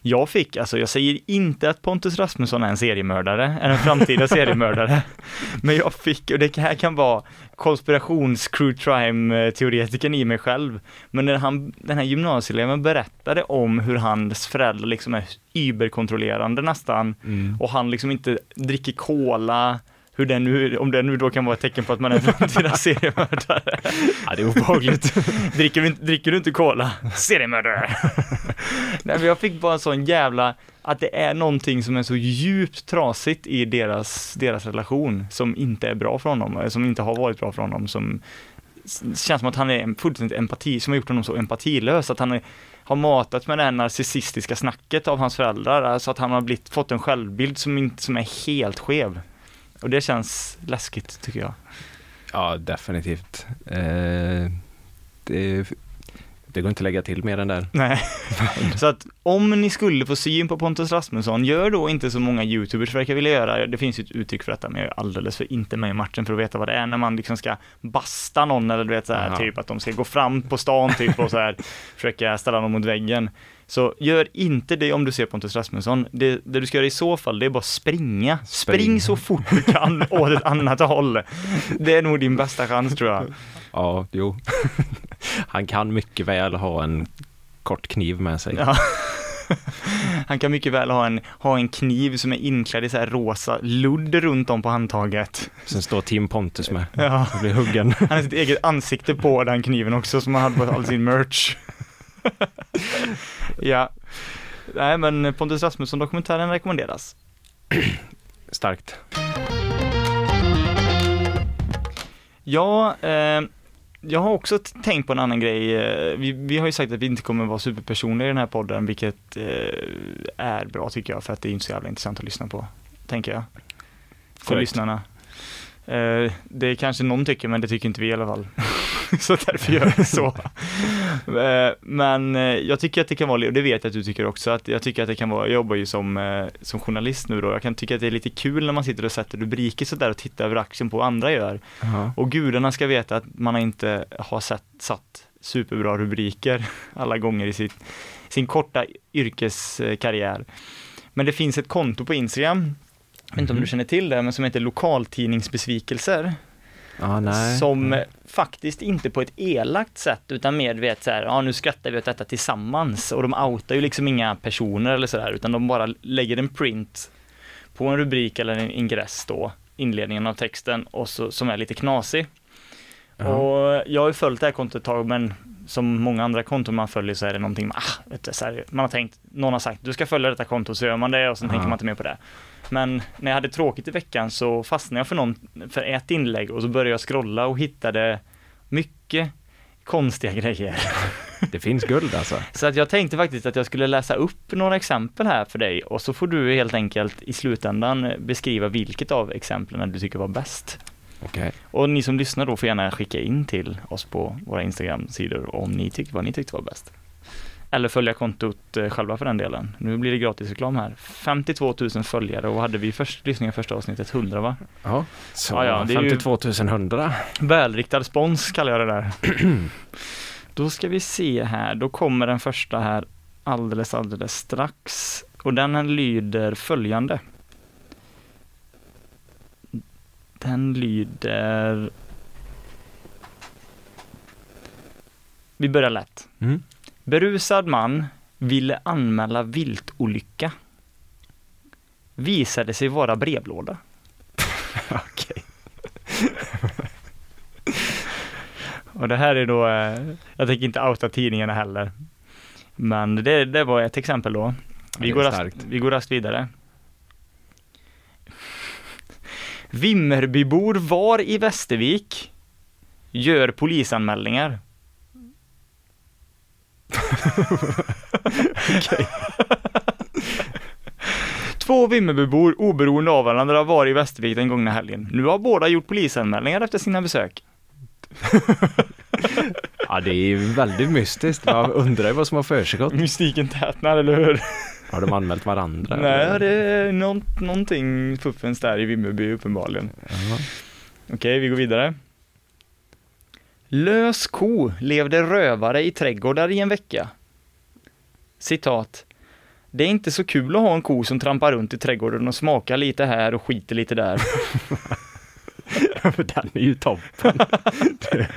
Jag 0.07 0.29
fick, 0.29 0.57
alltså 0.57 0.77
jag 0.77 0.89
säger 0.89 1.19
inte 1.27 1.69
att 1.69 1.81
Pontus 1.81 2.19
Rasmusson 2.19 2.63
är 2.63 2.67
en 2.67 2.77
seriemördare, 2.77 3.57
är 3.61 3.69
en 3.69 3.77
framtida 3.77 4.27
seriemördare. 4.27 5.01
Men 5.63 5.75
jag 5.75 5.93
fick, 5.93 6.31
och 6.31 6.39
det 6.39 6.57
här 6.57 6.75
kan 6.75 6.95
vara 6.95 7.23
konspirations 7.55 8.49
true 8.49 8.73
crime 8.73 9.51
teoretikern 9.51 10.13
i 10.13 10.25
mig 10.25 10.37
själv. 10.37 10.79
Men 11.11 11.25
när 11.25 11.35
han, 11.35 11.73
den 11.77 11.97
här 11.97 12.03
gymnasieeleven 12.03 12.81
berättade 12.81 13.43
om 13.43 13.79
hur 13.79 13.95
hans 13.95 14.47
föräldrar 14.47 14.87
liksom 14.87 15.13
är 15.13 15.23
überkontrollerande 15.53 16.61
nästan 16.61 17.15
Mm. 17.23 17.57
och 17.59 17.69
han 17.69 17.91
liksom 17.91 18.11
inte 18.11 18.37
dricker 18.55 18.91
cola, 18.91 19.79
hur 20.15 20.25
det 20.25 20.39
nu, 20.39 20.78
om 20.78 20.91
det 20.91 21.01
nu 21.01 21.17
då 21.17 21.30
kan 21.30 21.45
vara 21.45 21.54
ett 21.54 21.62
tecken 21.62 21.84
på 21.84 21.93
att 21.93 21.99
man 21.99 22.12
är 22.12 22.15
en 22.15 22.21
framtida 22.34 22.75
seriemördare. 22.75 23.80
Ja, 24.25 24.34
det 24.36 24.41
är 24.41 24.47
obehagligt. 24.47 25.13
dricker, 25.56 25.82
du, 25.82 25.88
inte- 25.88 26.06
dricker 26.06 26.32
du 26.32 26.38
inte 26.38 26.51
cola? 26.51 26.91
Seriemördare! 27.15 27.95
Nej 29.04 29.17
men 29.17 29.28
jag 29.28 29.38
fick 29.39 29.62
bara 29.62 29.73
en 29.73 29.80
sån 29.80 30.06
jävla, 30.06 30.56
att 30.82 30.99
det 30.99 31.15
är 31.15 31.34
någonting 31.34 31.84
som 31.84 31.97
är 31.97 32.04
så 32.04 32.15
djupt 32.15 32.86
trasigt 32.86 33.47
i 33.47 33.65
deras, 33.65 34.34
deras 34.34 34.65
relation, 34.65 35.25
som 35.32 35.56
inte 35.56 35.88
är 35.88 35.95
bra 35.95 36.19
för 36.19 36.30
honom, 36.30 36.69
som 36.69 36.86
inte 36.86 37.01
har 37.01 37.15
varit 37.15 37.39
bra 37.39 37.51
för 37.51 37.62
honom, 37.62 37.88
som 37.88 38.21
känns 39.15 39.39
som 39.39 39.45
att 39.45 39.56
han 39.56 39.69
är 39.69 40.01
fullständigt 40.01 40.38
empati, 40.39 40.80
som 40.80 40.91
har 40.91 40.95
gjort 40.95 41.08
honom 41.08 41.23
så 41.23 41.36
empatilös, 41.36 42.12
att 42.12 42.19
han 42.19 42.32
är, 42.32 42.41
har 42.84 42.95
matats 42.95 43.47
med 43.47 43.58
det 43.58 43.63
här 43.63 43.71
narcissistiska 43.71 44.56
snacket 44.56 45.08
av 45.08 45.17
hans 45.17 45.36
föräldrar, 45.36 45.82
alltså 45.84 46.12
att 46.12 46.17
han 46.17 46.32
har 46.32 46.41
blivit, 46.41 46.69
fått 46.69 46.91
en 46.91 46.99
självbild 46.99 47.58
som, 47.58 47.78
inte, 47.78 48.04
som 48.04 48.17
är 48.17 48.45
helt 48.47 48.80
skev. 48.80 49.19
Och 49.81 49.89
det 49.89 50.01
känns 50.01 50.57
läskigt 50.67 51.21
tycker 51.21 51.39
jag. 51.39 51.53
Ja, 52.33 52.57
definitivt. 52.57 53.45
Eh, 53.65 54.51
det, 55.23 55.69
det 56.47 56.61
går 56.61 56.69
inte 56.69 56.79
att 56.79 56.83
lägga 56.83 57.01
till 57.01 57.23
mer 57.23 57.38
än 57.38 57.47
där. 57.47 57.67
Nej. 57.71 58.01
så 58.75 58.85
att 58.85 59.05
om 59.23 59.61
ni 59.61 59.69
skulle 59.69 60.05
få 60.05 60.15
syn 60.15 60.47
på 60.47 60.57
Pontus 60.57 60.91
Rasmusson, 60.91 61.45
gör 61.45 61.71
då 61.71 61.89
inte 61.89 62.11
så 62.11 62.19
många 62.19 62.43
YouTubers 62.43 62.95
verkar 62.95 63.15
vilja 63.15 63.31
göra. 63.31 63.67
Det 63.67 63.77
finns 63.77 63.99
ju 63.99 64.03
ett 64.03 64.11
uttryck 64.11 64.43
för 64.43 64.51
detta, 64.51 64.69
men 64.69 64.81
jag 64.81 64.88
är 64.88 64.99
alldeles 64.99 65.38
för 65.38 65.53
inte 65.53 65.77
med 65.77 65.89
i 65.89 65.93
matchen 65.93 66.25
för 66.25 66.33
att 66.33 66.39
veta 66.39 66.57
vad 66.57 66.67
det 66.67 66.73
är 66.73 66.88
när 66.88 66.97
man 66.97 67.15
liksom 67.15 67.38
ska 67.38 67.57
basta 67.81 68.45
någon 68.45 68.71
eller 68.71 68.83
du 68.83 68.89
vet 68.89 69.07
så 69.07 69.13
här, 69.13 69.35
typ 69.35 69.57
att 69.57 69.67
de 69.67 69.79
ska 69.79 69.91
gå 69.91 70.03
fram 70.03 70.41
på 70.41 70.57
stan 70.57 70.93
typ 70.93 71.19
och 71.19 71.31
så 71.31 71.38
här 71.38 71.55
försöka 71.95 72.38
ställa 72.38 72.61
någon 72.61 72.71
mot 72.71 72.85
väggen. 72.85 73.29
Så 73.67 73.93
gör 73.99 74.28
inte 74.34 74.75
det 74.75 74.93
om 74.93 75.06
du 75.06 75.12
ser 75.12 75.25
Pontus 75.25 75.56
Rasmusson. 75.56 76.08
Det, 76.12 76.41
det 76.43 76.60
du 76.60 76.65
ska 76.65 76.78
göra 76.78 76.88
i 76.88 76.91
så 76.91 77.17
fall, 77.17 77.39
det 77.39 77.45
är 77.45 77.49
bara 77.49 77.63
springa. 77.63 78.39
Spring, 78.45 78.80
Spring. 78.80 79.01
så 79.01 79.15
fort 79.15 79.43
du 79.49 79.62
kan 79.62 80.01
åt 80.10 80.32
ett 80.32 80.43
annat 80.43 80.80
håll. 80.80 81.21
Det 81.80 81.95
är 81.95 82.01
nog 82.01 82.19
din 82.19 82.36
bästa 82.36 82.67
chans 82.67 82.95
tror 82.95 83.10
jag. 83.12 83.34
Ja, 83.71 84.08
jo. 84.12 84.38
Han 85.47 85.67
kan 85.67 85.93
mycket 85.93 86.25
väl 86.25 86.56
ha 86.56 86.84
en 86.84 87.06
kort 87.63 87.88
kniv 87.88 88.21
med 88.21 88.41
sig. 88.41 88.56
Ja. 88.58 88.75
Han 90.28 90.39
kan 90.39 90.51
mycket 90.51 90.73
väl 90.73 90.89
ha 90.91 91.06
en, 91.06 91.19
ha 91.28 91.58
en 91.58 91.67
kniv 91.67 92.17
som 92.17 92.34
är 92.34 92.38
inklädd 92.38 92.84
i 92.84 92.89
så 92.89 92.97
här 92.97 93.08
rosa 93.08 93.60
ludd 93.62 94.15
runt 94.15 94.49
om 94.49 94.62
på 94.62 94.69
handtaget. 94.69 95.49
Sen 95.65 95.82
står 95.82 96.01
Tim 96.01 96.28
Pontus 96.28 96.71
med 96.71 96.86
Ja. 96.93 97.28
och 97.34 97.39
blir 97.39 97.54
huggen. 97.54 97.93
Han 97.99 98.08
har 98.10 98.21
sitt 98.21 98.34
eget 98.34 98.65
ansikte 98.65 99.15
på 99.15 99.43
den 99.43 99.63
kniven 99.63 99.93
också 99.93 100.21
som 100.21 100.36
han 100.36 100.43
hade 100.54 100.65
på 100.71 100.75
all 100.75 100.86
sin 100.86 101.04
merch. 101.04 101.56
ja. 103.61 103.89
Nej 104.75 104.97
men 104.97 105.33
Pontus 105.33 105.63
Rasmusson 105.63 105.99
dokumentären 105.99 106.49
rekommenderas. 106.49 107.15
Starkt. 108.51 108.95
Ja, 112.43 112.95
eh, 113.01 113.41
jag 114.01 114.19
har 114.19 114.29
också 114.29 114.59
tänkt 114.83 115.07
på 115.07 115.13
en 115.13 115.19
annan 115.19 115.39
grej. 115.39 115.75
Eh, 115.75 116.17
Vi, 116.17 116.31
vi 116.31 116.57
har 116.57 116.65
ju 116.65 116.71
sagt 116.71 116.91
att 116.91 116.99
vi 116.99 117.05
inte 117.05 117.21
kommer 117.21 117.45
vara 117.45 117.59
superpersonliga 117.59 118.27
i 118.27 118.29
den 118.29 118.38
här 118.38 118.45
podden, 118.47 118.85
vilket 118.85 119.38
eh, 119.38 119.43
är 120.38 120.65
bra 120.65 120.89
tycker 120.89 121.13
jag, 121.13 121.23
för 121.23 121.33
att 121.33 121.41
det 121.41 121.49
är 121.49 121.53
inte 121.53 121.65
så 121.65 121.71
jävla 121.71 121.89
intressant 121.89 122.17
att 122.19 122.25
lyssna 122.25 122.47
på, 122.47 122.65
tänker 123.07 123.31
jag. 123.31 123.43
För 124.35 124.45
Korrekt. 124.45 124.59
lyssnarna. 124.61 125.01
Eh, 125.87 126.31
det 126.43 126.75
kanske 126.75 127.03
någon 127.03 127.25
tycker, 127.25 127.47
men 127.47 127.61
det 127.61 127.67
tycker 127.67 127.87
inte 127.87 128.01
vi 128.01 128.07
i 128.07 128.13
alla 128.13 128.27
fall. 128.27 128.47
så 129.19 129.35
därför 129.35 129.73
gör 129.73 129.93
vi 129.97 130.05
så. 130.05 130.25
Eh, 131.39 131.73
men 131.81 132.35
eh, 132.35 132.41
jag 132.41 132.79
tycker 132.79 133.01
att 133.01 133.07
det 133.07 133.15
kan 133.15 133.27
vara, 133.27 133.47
och 133.47 133.53
det 133.53 133.61
vet 133.61 133.83
jag 133.83 133.89
att 133.89 133.93
du 133.93 134.03
tycker 134.03 134.25
också, 134.25 134.51
att 134.51 134.67
jag 134.67 134.81
tycker 134.81 135.01
att 135.01 135.07
det 135.07 135.15
kan 135.15 135.29
vara, 135.29 135.47
jag 135.47 135.53
jobbar 135.53 135.75
ju 135.75 135.85
som, 135.85 136.49
som 136.61 136.79
journalist 136.79 137.29
nu 137.29 137.41
då, 137.41 137.51
jag 137.51 137.61
kan 137.61 137.75
tycka 137.75 137.95
att 137.95 138.01
det 138.01 138.07
är 138.07 138.11
lite 138.11 138.29
kul 138.29 138.65
när 138.65 138.73
man 138.73 138.83
sitter 138.83 139.05
och 139.05 139.11
sätter 139.11 139.37
rubriker 139.37 139.85
sådär 139.85 140.09
och 140.09 140.17
tittar 140.17 140.45
över 140.45 140.55
axeln 140.55 140.89
på 140.89 140.97
vad 140.97 141.07
andra 141.07 141.31
gör. 141.31 141.59
Ja. 141.81 142.13
Och 142.15 142.31
gudarna 142.31 142.71
ska 142.71 142.87
veta 142.87 143.15
att 143.15 143.23
man 143.33 143.57
inte 143.57 144.05
har 144.19 144.39
sett, 144.39 144.63
satt 144.79 145.27
superbra 145.41 145.97
rubriker 145.97 146.65
alla 146.93 147.17
gånger 147.17 147.47
i 147.47 147.53
sitt, 147.53 147.75
sin 148.29 148.47
korta 148.47 148.85
yrkeskarriär. 149.13 150.45
Men 151.13 151.25
det 151.25 151.31
finns 151.31 151.57
ett 151.57 151.67
konto 151.67 152.05
på 152.05 152.13
Instagram, 152.13 152.75
vet 153.35 153.41
inte 153.41 153.53
om 153.53 153.61
du 153.61 153.67
känner 153.67 153.83
till 153.83 154.09
det, 154.09 154.21
men 154.21 154.33
som 154.33 154.43
heter 154.45 154.59
lokaltidningsbesvikelser. 154.59 156.33
Nej. 157.21 157.57
Som 157.57 157.93
eh, 157.93 158.03
faktiskt 158.25 158.81
inte 158.81 159.09
på 159.09 159.21
ett 159.21 159.33
elakt 159.35 159.97
sätt 159.97 160.21
utan 160.27 160.57
mer 160.57 160.75
vet 160.75 161.03
så 161.03 161.11
här, 161.11 161.23
ja 161.23 161.41
nu 161.41 161.53
skrattar 161.53 161.91
vi 161.91 161.97
åt 161.97 162.05
detta 162.05 162.25
tillsammans 162.25 163.11
och 163.11 163.21
de 163.21 163.33
outar 163.33 163.75
ju 163.75 163.81
liksom 163.81 164.07
inga 164.07 164.35
personer 164.35 164.91
eller 164.93 165.07
sådär 165.07 165.31
utan 165.31 165.51
de 165.51 165.67
bara 165.67 165.87
lägger 166.01 166.37
en 166.37 166.47
print 166.49 167.11
på 167.75 167.87
en 167.87 167.97
rubrik 167.97 168.39
eller 168.39 168.53
en 168.55 168.71
ingress 168.71 169.25
då, 169.27 169.51
inledningen 169.77 170.27
av 170.27 170.33
texten 170.33 170.83
och 170.91 171.09
så, 171.09 171.31
som 171.31 171.49
är 171.49 171.57
lite 171.57 171.73
knasig. 171.73 172.27
Ja. 173.17 173.25
Och 173.27 173.83
jag 173.85 174.01
har 174.01 174.07
ju 174.07 174.13
följt 174.13 174.39
det 174.39 174.47
här 174.47 174.51
kontot 174.51 174.75
ett 174.79 174.83
tag 174.85 175.05
men 175.05 175.33
som 175.67 176.01
många 176.01 176.23
andra 176.23 176.43
konton 176.43 176.75
man 176.75 176.87
följer 176.87 177.15
så 177.15 177.25
är 177.25 177.33
det 177.33 177.39
någonting, 177.39 177.71
ah, 177.75 178.03
vet 178.05 178.23
du, 178.23 178.31
här, 178.45 178.65
man 178.69 178.83
har 178.83 178.87
tänkt, 178.87 179.19
någon 179.31 179.53
har 179.53 179.59
sagt 179.59 179.79
du 179.83 179.93
ska 179.93 180.05
följa 180.05 180.29
detta 180.29 180.43
konto 180.45 180.75
så 180.75 180.85
gör 180.85 180.97
man 180.97 181.11
det 181.11 181.29
och 181.29 181.37
sen 181.37 181.47
Ja. 181.47 181.51
tänker 181.51 181.67
man 181.67 181.75
inte 181.75 181.85
mer 181.85 181.95
på 181.95 182.03
det. 182.03 182.17
Men 182.69 183.01
när 183.17 183.32
jag 183.32 183.36
hade 183.36 183.49
tråkigt 183.49 183.88
i 183.88 183.91
veckan 183.91 184.32
så 184.32 184.63
fastnade 184.63 184.99
jag 184.99 185.08
för, 185.08 185.15
någon, 185.15 185.36
för 185.69 185.82
ett 185.82 186.12
inlägg 186.12 186.51
och 186.51 186.62
så 186.62 186.67
började 186.67 186.89
jag 186.89 186.99
scrolla 186.99 187.45
och 187.45 187.60
hittade 187.60 188.19
mycket 188.69 189.32
konstiga 189.84 190.34
grejer. 190.34 190.75
Det 191.51 191.60
finns 191.60 191.84
guld 191.84 192.15
alltså. 192.15 192.36
Så 192.54 192.67
att 192.67 192.75
jag 192.75 192.89
tänkte 192.89 193.17
faktiskt 193.17 193.45
att 193.45 193.56
jag 193.56 193.65
skulle 193.65 193.88
läsa 193.88 194.13
upp 194.13 194.51
några 194.51 194.75
exempel 194.75 195.28
här 195.28 195.45
för 195.45 195.60
dig 195.60 195.84
och 195.84 196.01
så 196.01 196.13
får 196.13 196.28
du 196.28 196.54
helt 196.54 196.73
enkelt 196.73 197.21
i 197.21 197.34
slutändan 197.34 198.13
beskriva 198.19 198.67
vilket 198.67 199.12
av 199.12 199.32
exemplen 199.32 199.91
du 199.91 199.99
tycker 199.99 200.19
var 200.19 200.28
bäst. 200.28 200.80
Okej. 201.23 201.51
Och 201.71 201.89
ni 201.89 202.01
som 202.01 202.17
lyssnar 202.17 202.45
då 202.45 202.58
får 202.58 202.67
gärna 202.67 202.91
skicka 202.91 203.19
in 203.19 203.45
till 203.45 203.78
oss 203.89 204.06
på 204.06 204.38
våra 204.45 204.63
Instagram-sidor 204.63 205.56
om 205.56 205.71
ni 205.71 205.89
tyckte 205.89 206.15
vad 206.15 206.23
ni 206.23 206.34
tyckte 206.34 206.56
var 206.56 206.62
bäst. 206.62 206.91
Eller 207.75 207.89
följa 207.89 208.13
kontot 208.13 208.77
eh, 208.77 208.89
själva 208.89 209.17
för 209.17 209.25
den 209.25 209.38
delen. 209.38 209.75
Nu 209.77 209.97
blir 209.97 210.11
det 210.11 210.17
gratis 210.17 210.49
reklam 210.49 210.75
här. 210.75 210.93
52 210.97 211.75
000 211.95 212.03
följare 212.03 212.47
och 212.47 212.61
hade 212.61 212.77
vi 212.77 212.91
först 212.91 213.27
lyssningar 213.27 213.51
första 213.51 213.75
avsnittet 213.75 214.13
100 214.13 214.41
va? 214.41 214.55
Ja. 214.83 215.05
Så 215.33 215.53
Ja, 215.53 215.65
ja, 215.65 215.83
det 215.88 215.93
är 215.93 216.01
ju- 216.01 216.09
52 216.09 216.38
100. 216.61 217.13
Välriktad 217.39 218.03
spons 218.03 218.51
kallar 218.51 218.71
jag 218.71 218.81
det 218.88 218.93
där. 218.93 219.11
då 220.53 220.69
ska 220.69 220.88
vi 220.88 220.99
se 220.99 221.43
här, 221.43 221.75
då 221.75 221.89
kommer 221.89 222.27
den 222.27 222.39
första 222.39 222.79
här 222.79 223.05
alldeles, 223.43 223.93
alldeles 223.93 224.33
strax. 224.35 225.23
Och 225.43 225.53
den 225.53 225.95
lyder 225.95 226.55
följande. 226.55 227.19
Den 230.33 230.73
lyder... 230.73 231.89
Vi 235.57 235.69
börjar 235.69 235.89
lätt. 235.89 236.27
Mm. 236.39 236.63
Berusad 237.05 237.67
man 237.67 238.05
ville 238.37 238.79
anmäla 238.83 239.43
viltolycka. 239.43 240.51
Visade 242.15 242.73
sig 242.73 242.87
vara 242.87 243.15
brevlåda. 243.15 243.77
Okej. 244.89 245.43
Och 248.93 249.07
det 249.07 249.17
här 249.17 249.35
är 249.35 249.45
då, 249.45 249.67
eh, 249.67 250.15
jag 250.35 250.47
tänker 250.47 250.65
inte 250.65 250.81
outa 250.81 251.09
tidningarna 251.09 251.53
heller. 251.53 251.91
Men 252.75 253.15
det, 253.15 253.45
det 253.45 253.63
var 253.63 253.81
ett 253.81 253.97
exempel 253.97 254.33
då. 254.33 254.53
Vi, 254.99 255.11
går 255.11 255.23
rast, 255.23 255.63
vi 255.67 255.79
går 255.79 255.91
rast 255.91 256.11
vidare. 256.11 256.47
Vimmerbybor 259.69 260.75
var 260.75 261.21
i 261.21 261.37
Västervik 261.37 262.31
gör 263.11 263.51
polisanmälningar. 263.51 264.59
Två 271.57 271.87
Vimmerbybor 271.87 272.55
oberoende 272.61 273.11
av 273.11 273.25
varandra 273.25 273.63
var 273.63 273.87
i 273.87 273.93
Västervik 273.93 274.35
den 274.35 274.47
gångna 274.47 274.71
helgen. 274.71 275.09
Nu 275.11 275.23
har 275.23 275.39
båda 275.39 275.67
gjort 275.67 275.87
polisanmälningar 275.87 276.61
efter 276.61 276.77
sina 276.77 277.01
besök. 277.01 277.43
Ja, 279.89 280.01
det 280.01 280.09
är 280.09 280.13
ju 280.13 280.35
väldigt 280.37 280.89
mystiskt. 280.89 281.45
Man 281.45 281.71
undrar 281.71 282.07
ju 282.07 282.13
vad 282.13 282.27
som 282.27 282.35
har 282.35 282.43
försiggått. 282.43 282.93
Mystiken 282.93 283.47
tätnar, 283.47 283.97
eller 283.97 284.15
hur? 284.15 284.41
Har 284.91 285.01
de 285.01 285.13
anmält 285.13 285.45
varandra? 285.45 285.95
Nej, 286.01 286.25
eller? 286.25 286.39
det 286.39 286.47
är 286.47 286.91
nå- 286.91 287.21
någonting 287.41 288.17
fuffens 288.17 288.59
där 288.59 288.79
i 288.79 288.85
Vimmerby 288.85 289.31
uppenbarligen. 289.33 289.89
Ja. 290.09 290.37
Okej, 291.13 291.39
vi 291.39 291.47
går 291.47 291.55
vidare. 291.55 291.93
Lös 293.75 294.27
ko 294.27 294.71
levde 294.79 295.23
rövare 295.23 295.83
i 295.83 295.91
trädgårdar 295.91 296.51
i 296.51 296.59
en 296.59 296.69
vecka. 296.69 297.09
Citat. 298.39 299.05
Det 299.71 299.83
är 299.83 299.88
inte 299.88 300.11
så 300.11 300.23
kul 300.23 300.55
att 300.55 300.61
ha 300.61 300.75
en 300.75 300.81
ko 300.81 301.03
som 301.03 301.19
trampar 301.19 301.51
runt 301.51 301.73
i 301.73 301.77
trädgården 301.77 302.27
och 302.27 302.35
smakar 302.35 302.77
lite 302.77 303.05
här 303.05 303.33
och 303.35 303.41
skiter 303.41 303.75
lite 303.75 303.95
där. 303.95 304.21
Den 306.17 306.49
är 306.53 306.59
ju 306.59 306.75
toppen. 306.75 307.38
Det, 308.11 308.27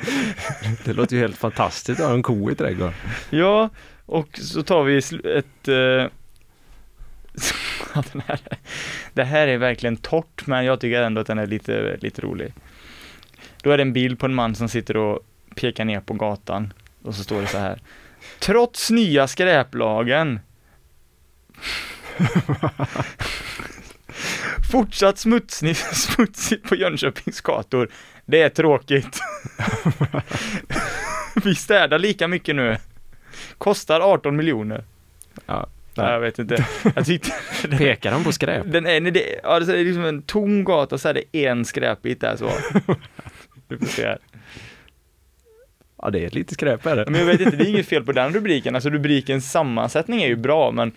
det 0.84 0.92
låter 0.92 1.16
ju 1.16 1.22
helt 1.22 1.38
fantastiskt 1.38 2.00
att 2.00 2.06
ha 2.06 2.14
en 2.14 2.22
ko 2.22 2.50
i 2.50 2.54
trädgården. 2.54 2.94
Ja, 3.30 3.70
och 4.06 4.38
så 4.38 4.62
tar 4.62 4.84
vi 4.84 4.98
ett... 4.98 5.66
här, 8.26 8.40
det 9.12 9.24
här 9.24 9.48
är 9.48 9.58
verkligen 9.58 9.96
torrt, 9.96 10.46
men 10.46 10.64
jag 10.64 10.80
tycker 10.80 11.02
ändå 11.02 11.20
att 11.20 11.26
den 11.26 11.38
är 11.38 11.46
lite, 11.46 11.96
lite 12.00 12.22
rolig. 12.22 12.52
Då 13.62 13.70
är 13.70 13.76
det 13.76 13.82
en 13.82 13.92
bild 13.92 14.18
på 14.18 14.26
en 14.26 14.34
man 14.34 14.54
som 14.54 14.68
sitter 14.68 14.96
och 14.96 15.20
pekar 15.54 15.84
ner 15.84 16.00
på 16.00 16.14
gatan 16.14 16.72
och 17.02 17.14
så 17.14 17.24
står 17.24 17.40
det 17.40 17.46
så 17.46 17.58
här. 17.58 17.82
Trots 18.38 18.90
nya 18.90 19.28
skräplagen 19.28 20.40
Fortsatt 24.72 25.18
smutsig, 25.18 25.76
smutsigt 25.76 26.68
på 26.68 26.74
Jönköpings 26.74 27.40
gator. 27.40 27.88
Det 28.26 28.42
är 28.42 28.48
tråkigt. 28.48 29.20
Vi 31.44 31.54
städar 31.54 31.98
lika 31.98 32.28
mycket 32.28 32.56
nu. 32.56 32.76
Kostar 33.58 34.00
18 34.00 34.36
miljoner. 34.36 34.84
Ja, 35.46 35.68
Nej, 35.94 36.12
jag 36.12 36.20
vet 36.20 36.38
inte. 36.38 36.66
Jag 36.96 37.06
tyckte 37.06 37.32
Pekar 37.78 38.12
han 38.12 38.24
på 38.24 38.32
skräp? 38.32 38.62
den 38.66 38.86
är, 38.86 39.00
det, 39.00 39.40
ja, 39.42 39.60
det 39.60 39.78
är 39.78 39.84
liksom 39.84 40.04
en 40.04 40.22
tom 40.22 40.64
gata 40.64 40.98
så 40.98 41.08
är 41.08 41.14
det 41.14 41.46
en 41.46 41.64
skräpbit 41.64 42.20
där 42.20 42.36
så. 42.36 42.50
Du 43.68 43.78
får 43.78 43.86
se 43.86 44.06
här. 44.06 44.18
Ja, 46.02 46.10
det 46.10 46.24
är 46.24 46.30
lite 46.30 46.54
skräp 46.54 46.86
är 46.86 46.96
det. 46.96 47.04
Men 47.10 47.20
jag 47.20 47.26
vet 47.26 47.40
inte, 47.40 47.56
det 47.56 47.64
är 47.64 47.68
inget 47.68 47.88
fel 47.88 48.04
på 48.04 48.12
den 48.12 48.32
rubriken. 48.32 48.74
Alltså 48.74 48.90
rubrikens 48.90 49.52
sammansättning 49.52 50.22
är 50.22 50.28
ju 50.28 50.36
bra, 50.36 50.70
men 50.70 50.92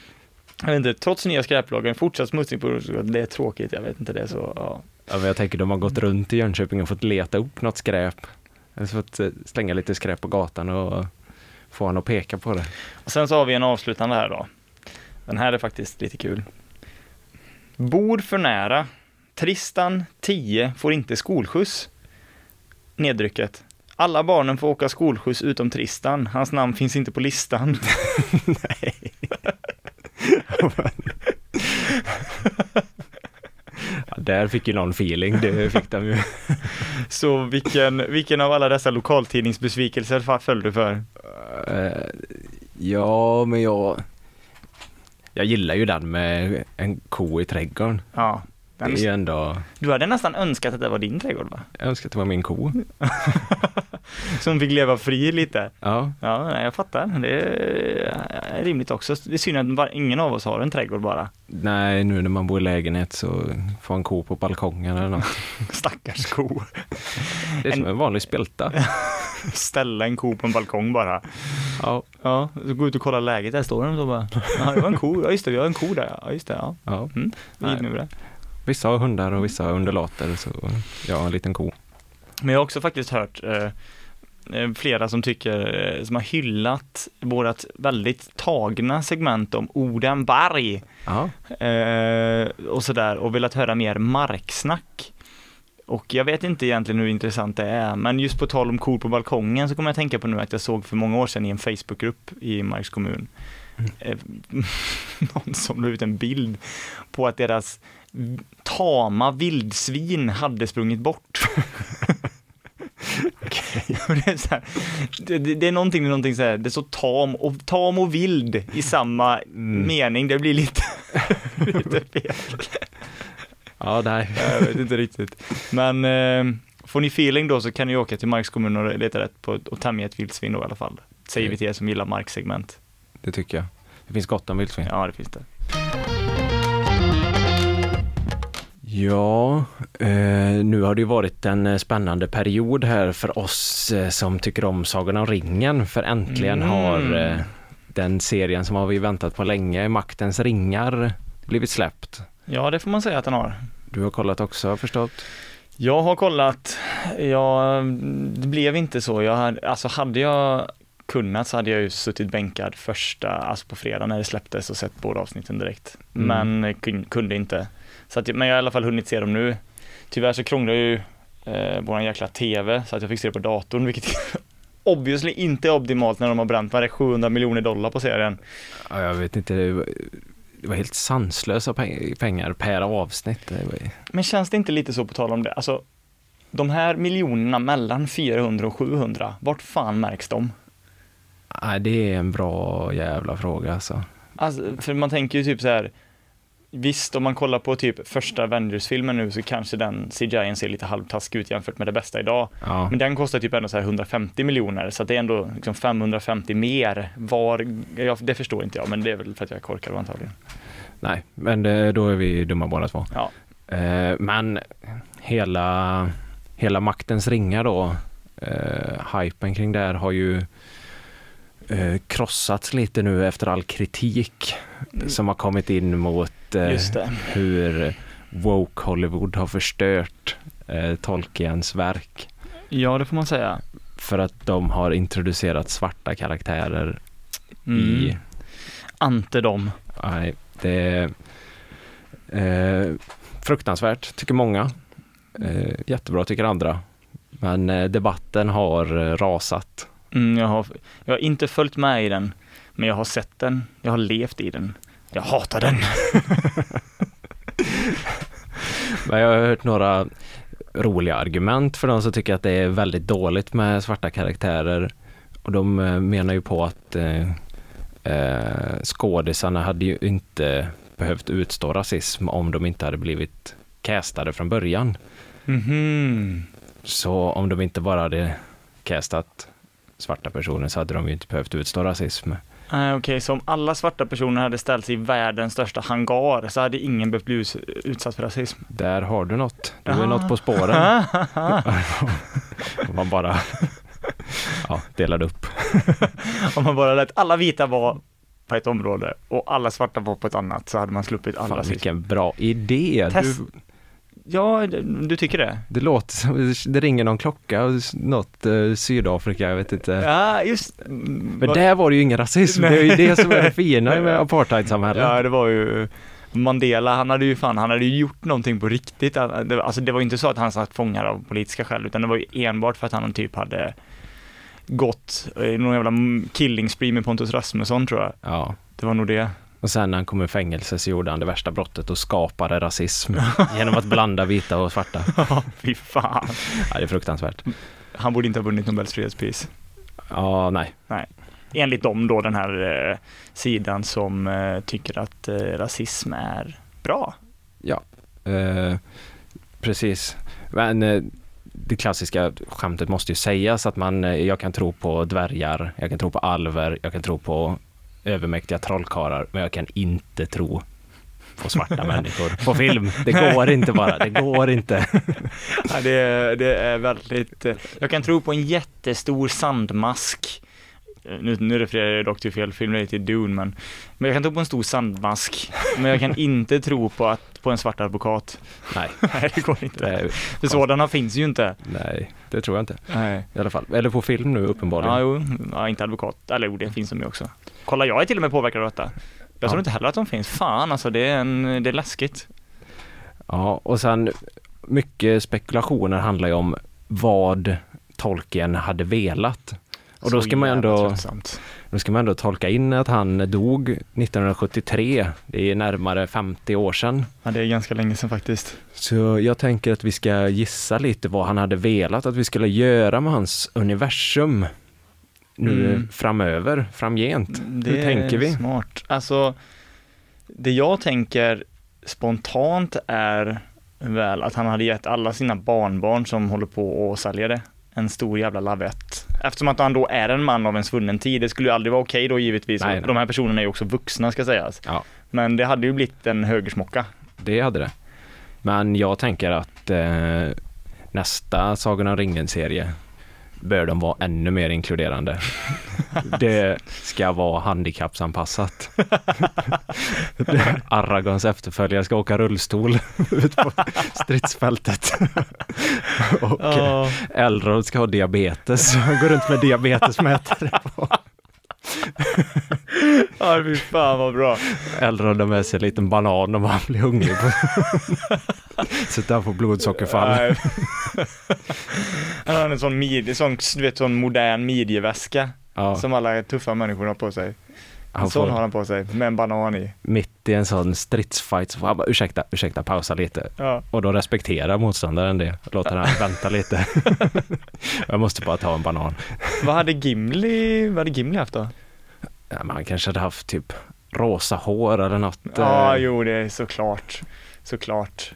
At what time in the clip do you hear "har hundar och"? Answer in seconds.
78.88-79.46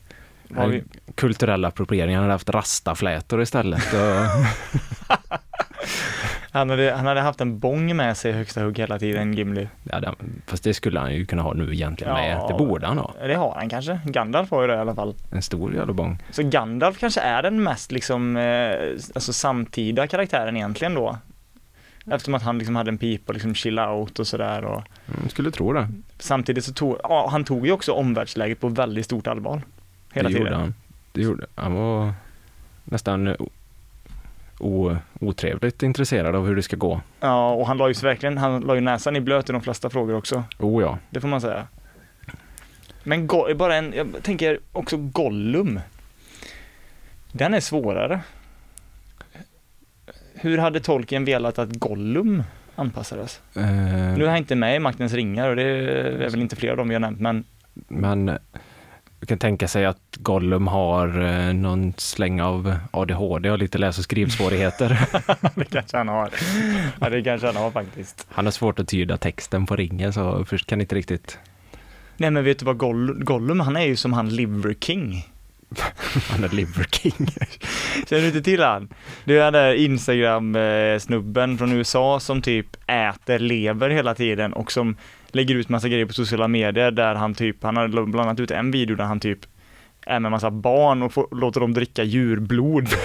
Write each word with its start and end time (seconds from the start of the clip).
Har 0.56 0.68
vi? 0.68 0.84
Kulturell 1.16 1.66
appropriering. 1.66 2.16
Han 2.16 2.24
hade 2.24 2.34
haft 2.34 2.50
rastaflätor 2.50 3.42
istället. 3.42 3.94
Och, 3.94 4.00
Han, 6.56 6.70
hade, 6.70 6.92
han 6.92 7.06
hade 7.06 7.22
haft 7.22 7.42
en 7.42 7.60
bång 7.60 7.96
med 7.96 8.18
sig 8.18 8.32
i 8.32 8.34
högsta 8.34 8.64
hugg 8.64 8.80
hela 8.80 9.00
tiden, 9.00 9.34
Gimli. 9.34 9.68
ja, 9.84 10.00
det, 10.00 10.14
fast 10.46 10.64
det 10.64 10.74
skulle 10.74 11.00
han 11.00 11.14
ju 11.14 11.26
kunna 11.26 11.42
ha 11.42 11.54
nu 11.54 11.74
egentligen 11.74 12.14
med. 12.14 12.38
Ja. 12.38 12.48
Det 12.48 12.54
borde 12.54 12.88
han 12.88 12.98
ha. 12.98 13.14
Det 13.22 13.36
har 13.36 13.56
han 13.56 13.70
kanske. 13.70 14.00
Gandalf 14.06 14.52
har 14.52 14.62
ju 14.62 14.68
det 14.68 14.74
i 14.74 14.78
alla 14.78 14.96
fall. 14.96 15.16
En 15.32 15.42
stor 15.42 15.76
jävla 15.76 15.94
bång. 15.94 16.24
Så 16.32 16.44
Gandalf 16.44 17.00
kanske 17.00 17.22
är 17.22 17.44
den 17.44 17.64
mest 17.64 17.92
liksom, 17.92 18.38
eh, 18.38 18.76
alltså 19.16 19.34
samtida 19.34 20.08
karaktären 20.08 20.58
egentligen 20.58 20.94
då. 20.94 21.18
Eftersom 22.12 22.34
att 22.34 22.44
han 22.44 22.58
liksom 22.58 22.76
hade 22.76 22.90
en 22.92 22.98
pipa 22.98 23.24
och 23.28 23.34
liksom 23.34 23.56
chill 23.56 23.80
out 23.80 24.20
och 24.20 24.28
sådär 24.28 24.66
och 24.66 24.84
Mm, 25.18 25.30
skulle 25.30 25.52
tro 25.52 25.74
det. 25.74 25.88
samtidigt 26.20 26.66
så 26.66 26.74
tog, 26.74 26.98
ja, 27.04 27.28
han 27.32 27.44
tog 27.44 27.66
ju 27.66 27.72
också 27.72 27.92
omvärldsläget 27.92 28.60
på 28.60 28.68
väldigt 28.68 29.06
stort 29.06 29.28
allvar. 29.28 29.62
Hela 30.14 30.30
det 30.30 30.36
tiden. 30.36 30.48
gjorde 30.52 30.62
han. 30.62 30.74
Det 31.12 31.22
gjorde 31.22 31.46
han. 31.56 31.74
var 31.74 32.14
nästan 32.84 33.36
o, 34.60 34.98
otrevligt 35.20 35.84
intresserad 35.84 36.36
av 36.36 36.48
hur 36.48 36.56
det 36.56 36.64
ska 36.64 36.76
gå. 36.76 37.02
Ja, 37.20 37.52
och 37.54 37.68
han 37.68 37.78
la 37.78 37.88
ju 37.88 37.94
verkligen, 37.94 38.38
han 38.38 38.62
la 38.62 38.76
ju 38.76 38.82
näsan 38.82 39.16
i 39.16 39.22
blöt 39.22 39.50
i 39.50 39.52
de 39.52 39.62
flesta 39.62 39.90
frågor 39.90 40.16
också. 40.16 40.44
Oh 40.60 40.82
ja. 40.84 40.98
Det 41.10 41.22
får 41.22 41.28
man 41.28 41.42
säga. 41.42 41.68
Men 43.04 43.28
bara 43.56 43.76
en, 43.76 43.94
jag 43.94 44.08
tänker 44.24 44.60
också 44.72 44.98
Gollum. 44.98 45.80
Den 47.32 47.54
är 47.54 47.60
svårare. 47.60 48.20
Hur 50.46 50.58
hade 50.58 50.80
Tolkien 50.80 51.26
velat 51.26 51.60
att 51.60 51.70
Gollum 51.70 52.44
anpassades? 52.76 53.42
Eh, 53.56 53.64
Nu 54.18 54.24
är 54.26 54.28
han 54.28 54.38
inte 54.38 54.56
med 54.56 54.76
i 54.76 54.80
Maktens 54.80 55.14
ringar 55.14 55.50
och 55.50 55.56
det 55.56 55.64
är 55.64 56.30
väl 56.30 56.42
inte 56.42 56.56
fler 56.56 56.72
av 56.72 56.78
dem 56.78 56.88
vi 56.88 56.96
har 56.96 57.00
nämnt, 57.00 57.20
men 57.20 57.44
Men 57.88 58.26
du 59.20 59.26
kan 59.26 59.38
tänka 59.38 59.68
sig 59.68 59.86
att 59.86 60.02
Gollum 60.18 60.68
har 60.68 61.22
eh, 61.24 61.54
någon 61.54 61.94
släng 61.98 62.42
av 62.42 62.76
ADHD 62.92 63.50
och 63.52 63.58
lite 63.60 63.78
läs 63.78 63.98
och 63.98 64.04
skrivsvårigheter. 64.04 65.00
det 65.56 65.66
kanske 65.66 65.98
han 65.98 66.08
har. 66.08 66.30
Ja, 67.02 67.10
det 67.10 67.22
kanske 67.24 67.48
han 67.48 67.56
har 67.56 67.72
faktiskt. 67.72 68.28
Han 68.30 68.46
har 68.46 68.52
svårt 68.52 68.80
att 68.80 68.88
tyda 68.88 69.18
texten 69.18 69.66
på 69.66 69.76
ringen 69.76 70.14
så 70.14 70.46
först 70.46 70.68
kan 70.68 70.82
inte 70.82 70.96
riktigt, 70.96 71.40
Nej, 72.18 72.32
men 72.32 72.44
vet 72.44 72.60
du 72.60 72.66
vad 72.66 72.78
Goll- 72.78 73.24
Gollum, 73.24 73.60
han 73.60 73.76
är 73.76 73.86
ju 73.86 73.96
som 73.96 74.14
han 74.14 74.30
Liver 74.30 74.74
King. 74.74 75.26
han 76.30 76.44
är 76.44 76.50
Liver 76.50 76.84
King. 76.92 77.14
Känner 78.10 78.22
du 78.22 78.28
inte 78.28 78.42
till 78.42 78.62
han? 78.64 78.90
Det 79.26 79.38
är 79.38 79.44
den 79.44 79.54
där 79.54 79.74
Instagram-snubben 79.74 81.58
från 81.58 81.72
USA 81.72 82.20
som 82.20 82.42
typ 82.42 82.68
äter 82.88 83.40
lever 83.40 83.90
hela 83.90 84.16
tiden 84.16 84.54
och 84.54 84.72
som 84.72 84.98
lägger 85.28 85.56
ut 85.56 85.70
massa 85.70 85.88
grejer 85.90 86.06
på 86.06 86.14
sociala 86.14 86.48
medier 86.48 86.92
där 86.92 87.16
han 87.16 87.36
typ, 87.36 87.64
han 87.64 87.78
har 87.78 87.88
bland 87.88 88.16
annat 88.16 88.40
ut 88.40 88.52
en 88.52 88.72
video 88.72 88.96
där 88.96 89.04
han 89.06 89.20
typ 89.20 89.40
är 90.06 90.20
med 90.20 90.32
massa 90.32 90.52
barn 90.52 91.04
och 91.04 91.14
får, 91.14 91.28
låter 91.36 91.60
dem 91.60 91.74
dricka 91.74 92.04
djurblod. 92.04 92.88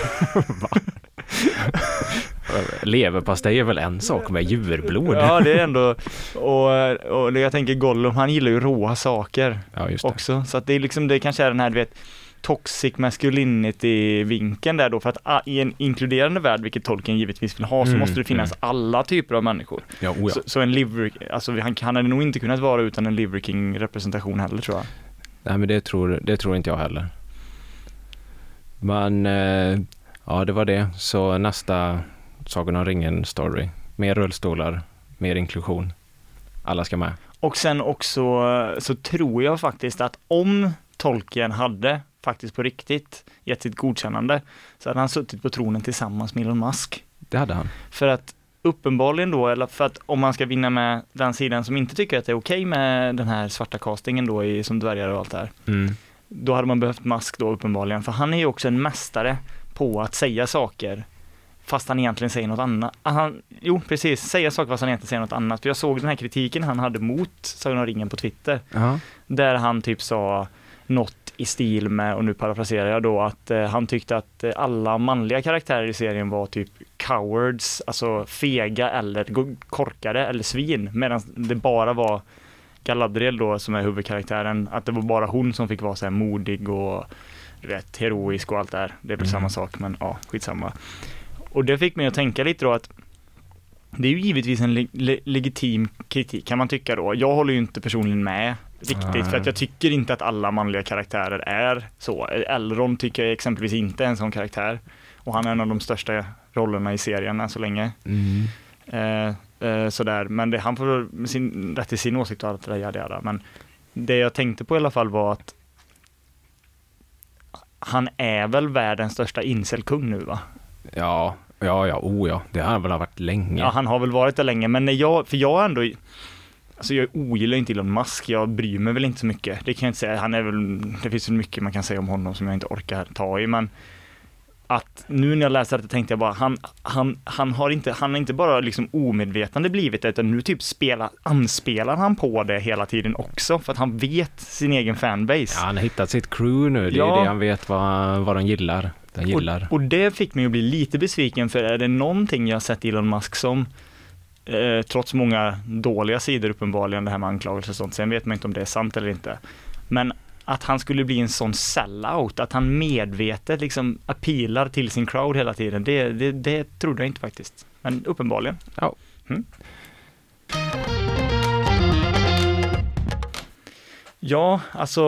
Leverpastej 2.83 3.59
är 3.59 3.65
väl 3.65 3.79
en 3.79 4.01
sak 4.01 4.31
med 4.31 4.43
djurblod? 4.43 5.17
Ja, 5.17 5.41
det 5.41 5.53
är 5.53 5.65
ändå, 5.65 5.95
och, 6.35 6.91
och 7.25 7.39
jag 7.39 7.53
tänker 7.53 7.75
Gollum, 7.75 8.17
han 8.17 8.31
gillar 8.33 8.51
ju 8.51 8.61
råa 8.61 8.97
saker 8.97 9.59
Ja, 9.75 9.91
just 9.91 10.05
det. 10.05 10.09
också. 10.09 10.45
Så 10.45 10.57
att 10.57 10.67
det 10.67 10.75
är 10.75 10.81
liksom, 10.81 11.09
det 11.09 11.21
kanske 11.21 11.45
är 11.45 11.49
den 11.51 11.61
här, 11.61 11.71
du 11.71 11.75
vet, 11.75 11.95
toxic 12.41 12.99
masculinity-vinkeln 12.99 14.77
där 14.77 14.91
då, 14.91 15.01
för 15.01 15.09
att 15.09 15.19
ah, 15.23 15.41
i 15.47 15.61
en 15.61 15.75
inkluderande 15.79 16.41
värld, 16.41 16.61
vilket 16.61 16.85
tolken 16.85 17.19
givetvis 17.19 17.59
vill 17.59 17.65
ha, 17.65 17.85
så 17.85 17.91
Mm, 17.91 18.01
måste 18.01 18.15
det 18.15 18.25
finnas 18.25 18.53
alla 18.61 19.05
typer 19.05 19.35
av 19.35 19.45
människor. 19.45 19.83
Ja, 20.01 20.11
oh 20.11 20.17
ja. 20.21 20.29
Så, 20.29 20.43
så 20.47 20.61
en 20.61 20.73
liver, 20.73 21.11
alltså 21.31 21.61
han, 21.61 21.77
han 21.81 21.97
hade 21.97 22.09
nog 22.09 22.23
inte 22.23 22.41
kunnat 22.41 22.61
vara 22.61 22.83
utan 22.83 23.07
en 23.07 23.17
liver 23.17 23.41
king 23.41 23.79
representation 23.79 24.41
heller 24.41 24.63
tror 24.63 24.77
jag. 24.77 24.87
Nej, 25.43 25.59
men 25.59 25.69
det 25.69 25.81
tror, 25.81 26.21
det 26.23 26.37
tror 26.37 26.57
inte 26.57 26.71
jag 26.71 26.77
heller. 26.77 27.07
Men 28.79 29.27
eh, 29.27 29.79
ja, 30.25 30.45
det 30.45 30.53
var 30.53 30.65
det. 30.65 30.89
Så 30.97 31.39
nästa 31.39 32.01
Sagan 32.47 32.77
om 32.77 32.85
ringen-story. 32.85 33.69
Mer 33.97 34.15
rullstolar, 34.15 34.81
mer 35.19 35.35
inklusion. 35.35 35.93
Alla 36.63 36.85
ska 36.85 36.97
med. 36.97 37.13
Och 37.41 37.57
sen 37.57 37.81
också 37.81 38.23
så 38.79 38.95
tror 38.95 39.43
jag 39.43 39.61
faktiskt 39.61 40.01
att 40.01 40.19
om 40.29 40.71
Tolkien 40.97 41.53
hade 41.53 42.01
faktiskt 42.25 42.55
på 42.55 42.63
riktigt 42.63 43.25
gett 43.45 43.63
sitt 43.63 43.77
godkännande 43.77 44.43
så 44.79 44.89
hade 44.91 45.01
han 45.01 45.09
suttit 45.09 45.43
på 45.43 45.51
tronen 45.51 45.83
tillsammans 45.83 46.35
med 46.35 46.45
Elon 46.45 46.59
Musk. 46.59 47.05
Det 47.19 47.39
hade 47.39 47.55
han. 47.55 47.69
För 47.91 48.09
att 48.09 48.35
uppenbarligen 48.63 49.31
då, 49.31 49.49
eller 49.49 49.67
för 49.67 49.85
att 49.87 49.99
om 50.07 50.21
man 50.21 50.33
ska 50.35 50.47
vinna 50.47 50.71
med 50.71 51.03
den 51.13 51.35
sidan 51.35 51.65
som 51.65 51.77
inte 51.77 51.95
tycker 51.95 52.19
att 52.19 52.27
det 52.27 52.33
är 52.33 52.37
okej 52.37 52.65
med 52.65 53.17
den 53.17 53.29
här 53.29 53.49
svarta 53.49 53.79
castingen 53.79 54.27
då 54.27 54.45
i, 54.45 54.65
som 54.65 54.79
dvärgar 54.79 55.09
och 55.09 55.19
allt 55.19 55.31
det 55.31 55.37
här, 55.39 55.51
Mm. 55.67 55.95
då 56.29 56.55
hade 56.55 56.67
man 56.67 56.81
behövt 56.81 57.05
Musk 57.05 57.39
då 57.39 57.51
uppenbarligen, 57.51 58.03
för 58.03 58.13
han 58.13 58.35
är 58.35 58.39
ju 58.39 58.47
också 58.47 58.69
en 58.69 58.83
mästare 58.83 59.37
på 59.75 60.01
att 60.03 60.15
säga 60.15 60.47
saker 60.47 61.05
fast 61.65 61.89
han 61.89 61.99
egentligen 61.99 62.31
säger 62.31 62.49
något 62.49 62.59
annat. 62.59 62.97
Ah, 63.03 63.11
Han, 63.11 63.43
jo, 63.61 63.81
precis, 63.89 64.21
säga 64.23 64.51
saker 64.51 64.69
fast 64.69 64.81
han 64.81 64.89
egentligen 64.89 65.09
säger 65.09 65.21
något 65.21 65.33
annat. 65.33 65.63
För 65.63 65.69
jag 65.69 65.77
såg 65.77 66.01
den 66.01 66.09
här 66.09 66.17
kritiken 66.17 66.63
han 66.63 66.79
hade 66.79 66.99
mot 66.99 67.31
Sagan 67.43 67.79
om 67.79 67.87
ringen 67.87 68.09
på 68.09 68.17
Twitter, 68.17 68.61
Ja. 68.71 68.99
där 69.27 69.55
han 69.55 69.83
typ 69.83 70.03
sa 70.03 70.49
något 70.87 71.17
i 71.41 71.45
stil 71.45 71.89
med, 71.89 72.15
och 72.15 72.25
nu 72.25 72.35
parafraserar 72.35 72.91
jag 72.91 73.03
då, 73.03 73.21
att 73.21 73.51
eh, 73.51 73.63
han 73.65 73.87
tyckte 73.87 74.17
att 74.17 74.45
eh, 74.45 74.51
alla 74.57 74.99
manliga 74.99 75.43
karaktärer 75.43 75.87
i 75.87 75.93
serien 75.93 76.31
var 76.31 76.47
typ 76.47 76.69
cowards, 76.97 77.83
alltså 77.87 78.25
fega 78.27 78.91
eller 78.91 79.27
korkade 79.69 80.27
eller 80.27 80.43
svin, 80.43 80.91
medan 80.95 81.21
det 81.37 81.55
bara 81.55 81.93
var 81.93 82.21
Galadriel 82.85 83.37
då 83.37 83.59
som 83.59 83.75
är 83.75 83.83
huvudkaraktären, 83.83 84.69
att 84.73 84.85
det 84.85 84.93
var 84.93 85.03
bara 85.03 85.27
hon 85.27 85.53
som 85.53 85.69
fick 85.69 85.83
vara 85.83 85.97
så 85.97 86.07
här 86.07 86.11
modig 86.11 86.69
och 86.69 87.05
du 87.61 87.69
vet, 87.69 87.97
heroisk 87.97 88.53
och 88.53 88.59
allt 88.59 88.71
det 88.73 88.79
här. 88.79 88.93
Det 89.03 89.13
är 89.13 89.17
väl 89.17 89.27
Mm. 89.27 89.31
samma 89.33 89.49
sak, 89.49 89.79
men 89.79 89.97
ja, 90.01 90.19
skitsamma. 90.29 90.73
Och 91.51 91.65
det 91.65 91.79
fick 91.79 91.97
mig 91.97 92.07
att 92.07 92.15
tänka 92.15 92.45
lite 92.45 92.65
då 92.65 92.73
att 92.73 92.91
det 93.91 94.09
är 94.09 94.13
ju 94.13 94.21
givetvis 94.21 94.61
en 94.61 94.75
le- 94.75 95.19
legitim 95.25 95.89
kritik 96.09 96.47
kan 96.47 96.59
man 96.59 96.69
tycka 96.69 96.97
då. 96.97 97.15
Jag 97.15 97.35
håller 97.35 97.53
ju 97.53 97.59
inte 97.59 97.81
personligen 97.81 98.25
med 98.25 98.55
riktigt 98.81 99.27
för 99.27 99.37
att 99.37 99.47
jag 99.47 99.55
tycker 99.55 99.91
inte 99.91 100.13
att 100.13 100.23
alla 100.23 100.51
manliga 100.51 100.83
karaktärer 100.83 101.39
är 101.39 101.89
så. 101.99 102.27
Elrond 102.27 103.01
tycker 103.01 103.25
jag 103.25 103.33
exempelvis 103.33 103.73
inte 103.73 104.05
är 104.05 104.09
en 104.09 104.17
sån 104.17 104.31
karaktär. 104.31 104.81
Och 105.17 105.35
han 105.35 105.47
är 105.47 105.53
en 105.53 105.61
av 105.61 105.67
de 105.67 105.81
största 105.81 106.25
rollerna 106.53 106.93
i 106.93 106.99
serien 106.99 107.41
än 107.41 107.49
så 107.49 107.59
länge. 107.59 107.93
Mm. 108.05 108.47
Eh, 108.87 109.35
eh, 109.69 109.89
sådär, 109.89 110.25
men 110.25 110.51
det, 110.51 110.59
han 110.59 110.77
får 110.77 111.27
sin, 111.27 111.77
rätt 111.77 111.89
till 111.89 111.99
sin 111.99 112.17
åsikt 112.17 112.43
och 112.43 112.51
allt 112.51 112.63
det 112.63 112.71
där 112.71 112.79
jada, 112.79 112.99
jada. 112.99 113.21
Men 113.23 113.43
det 113.93 114.17
jag 114.17 114.35
tänkte 114.35 114.65
på 114.65 114.75
i 114.77 114.79
alla 114.79 114.91
fall 114.91 115.09
var 115.09 115.33
att 115.33 115.55
han 117.79 118.09
är 118.17 118.49
väl 118.49 118.69
världens 118.69 119.13
största 119.13 119.43
incelkung 119.43 120.11
nu 120.11 120.19
va? 120.19 120.39
Ja, 120.93 121.37
ja, 121.59 121.87
ja, 121.87 121.99
oh 122.03 122.29
ja. 122.29 122.43
Det 122.51 122.61
har 122.61 122.73
han 122.73 122.83
väl 122.83 122.93
varit 122.93 123.21
länge. 123.21 123.61
Ja, 123.61 123.71
han 123.71 123.87
har 123.87 123.99
väl 123.99 124.11
varit 124.11 124.37
det 124.37 124.43
länge, 124.43 124.69
men 124.69 124.85
när 124.85 124.93
jag, 124.93 125.29
för 125.29 125.37
jag 125.37 125.61
är 125.61 125.65
ändå, 125.65 125.83
alltså 126.81 126.95
jag 126.95 127.09
ogillar 127.13 127.57
inte 127.57 127.73
Elon 127.73 127.93
Musk, 127.95 128.29
jag 128.29 128.49
bryr 128.49 128.79
mig 128.79 128.93
väl 128.93 129.05
inte 129.05 129.21
så 129.21 129.27
mycket. 129.27 129.65
Det 129.65 129.75
kan 129.75 129.87
jag 129.87 129.91
inte 129.91 129.99
säga, 129.99 130.17
han 130.17 130.35
är 130.35 130.43
väl, 130.43 130.81
det 131.03 131.11
finns 131.11 131.29
väl 131.29 131.37
mycket 131.37 131.63
man 131.63 131.73
kan 131.73 131.83
säga 131.83 132.01
om 132.01 132.09
honom 132.09 132.35
som 132.35 132.47
jag 132.47 132.55
inte 132.55 132.67
orkar 132.67 133.07
ta 133.15 133.41
i, 133.41 133.47
men 133.47 133.71
att 134.67 135.05
nu 135.07 135.35
när 135.35 135.43
jag 135.43 135.53
läste 135.53 135.77
det 135.77 135.89
tänkte 135.89 136.13
jag 136.13 136.19
bara, 136.19 136.33
han, 136.33 136.57
han, 136.83 137.19
han 137.25 137.53
har 137.53 137.71
inte, 137.71 137.93
han 137.93 138.11
har 138.11 138.19
inte 138.19 138.33
bara 138.33 138.61
liksom 138.61 138.89
omedvetande 138.93 139.71
blivit 139.71 140.03
det, 140.03 140.09
utan 140.09 140.31
nu 140.31 140.41
typ 140.43 140.63
spelar, 140.63 141.11
anspelar 141.23 141.97
han 141.97 142.17
på 142.17 142.43
det 142.43 142.61
hela 142.61 142.87
tiden 142.87 143.15
också, 143.17 143.59
för 143.59 143.73
att 143.73 143.79
han 143.79 143.97
vet 143.99 144.41
sin 144.41 144.73
egen 144.73 144.97
fanbase. 144.97 145.55
Ja, 145.61 145.67
han 145.67 145.77
har 145.77 145.83
hittat 145.83 146.11
sitt 146.11 146.31
crew 146.31 146.71
nu. 146.71 146.91
Det 146.91 146.97
är 146.97 146.99
Ja. 146.99 147.21
det 147.21 147.27
han 147.29 147.39
vet 147.39 147.69
vad, 147.69 148.19
vad 148.21 148.37
de 148.37 148.47
gillar. 148.47 148.91
De 149.15 149.23
gillar. 149.25 149.67
Och, 149.71 149.73
och 149.73 149.81
det 149.81 150.17
fick 150.17 150.35
mig 150.35 150.45
att 150.45 150.51
bli 150.53 150.63
lite 150.63 150.99
besviken 150.99 151.49
för 151.49 151.65
är 151.65 151.79
det 151.79 151.89
någonting 151.89 152.49
jag 152.49 152.63
sett 152.63 152.85
Elon 152.85 153.09
Musk 153.09 153.37
som 153.37 153.67
eh, 154.45 154.83
trots 154.83 155.15
många 155.15 155.59
dåliga 155.67 156.21
sidor 156.21 156.51
uppenbarligen 156.51 157.05
det 157.05 157.11
här 157.11 157.19
med 157.19 157.29
anklagelser 157.29 157.73
och 157.73 157.77
sånt, 157.77 157.95
sen 157.95 158.11
vet 158.11 158.25
man 158.25 158.35
inte 158.35 158.47
om 158.47 158.55
det 158.55 158.61
är 158.61 158.65
sant 158.65 158.97
eller 158.97 159.09
inte. 159.09 159.39
Men 159.89 160.13
att 160.45 160.65
han 160.65 160.79
skulle 160.79 161.05
bli 161.05 161.21
en 161.21 161.29
sån 161.29 161.55
sellout, 161.55 162.41
att 162.41 162.53
han 162.53 162.79
medvetet 162.79 163.61
liksom 163.61 163.99
appealar 164.07 164.69
till 164.69 164.91
sin 164.91 165.07
crowd 165.07 165.37
hela 165.37 165.55
tiden, 165.55 165.85
det, 165.85 166.09
det, 166.09 166.33
det 166.33 166.79
trodde 166.79 167.03
jag 167.03 167.07
inte 167.07 167.21
faktiskt. 167.21 167.67
Men 167.83 168.07
uppenbarligen. 168.07 168.59
Ja. 168.75 168.95
Mm. 169.29 169.45
Ja, 174.21 174.61
alltså 174.73 175.01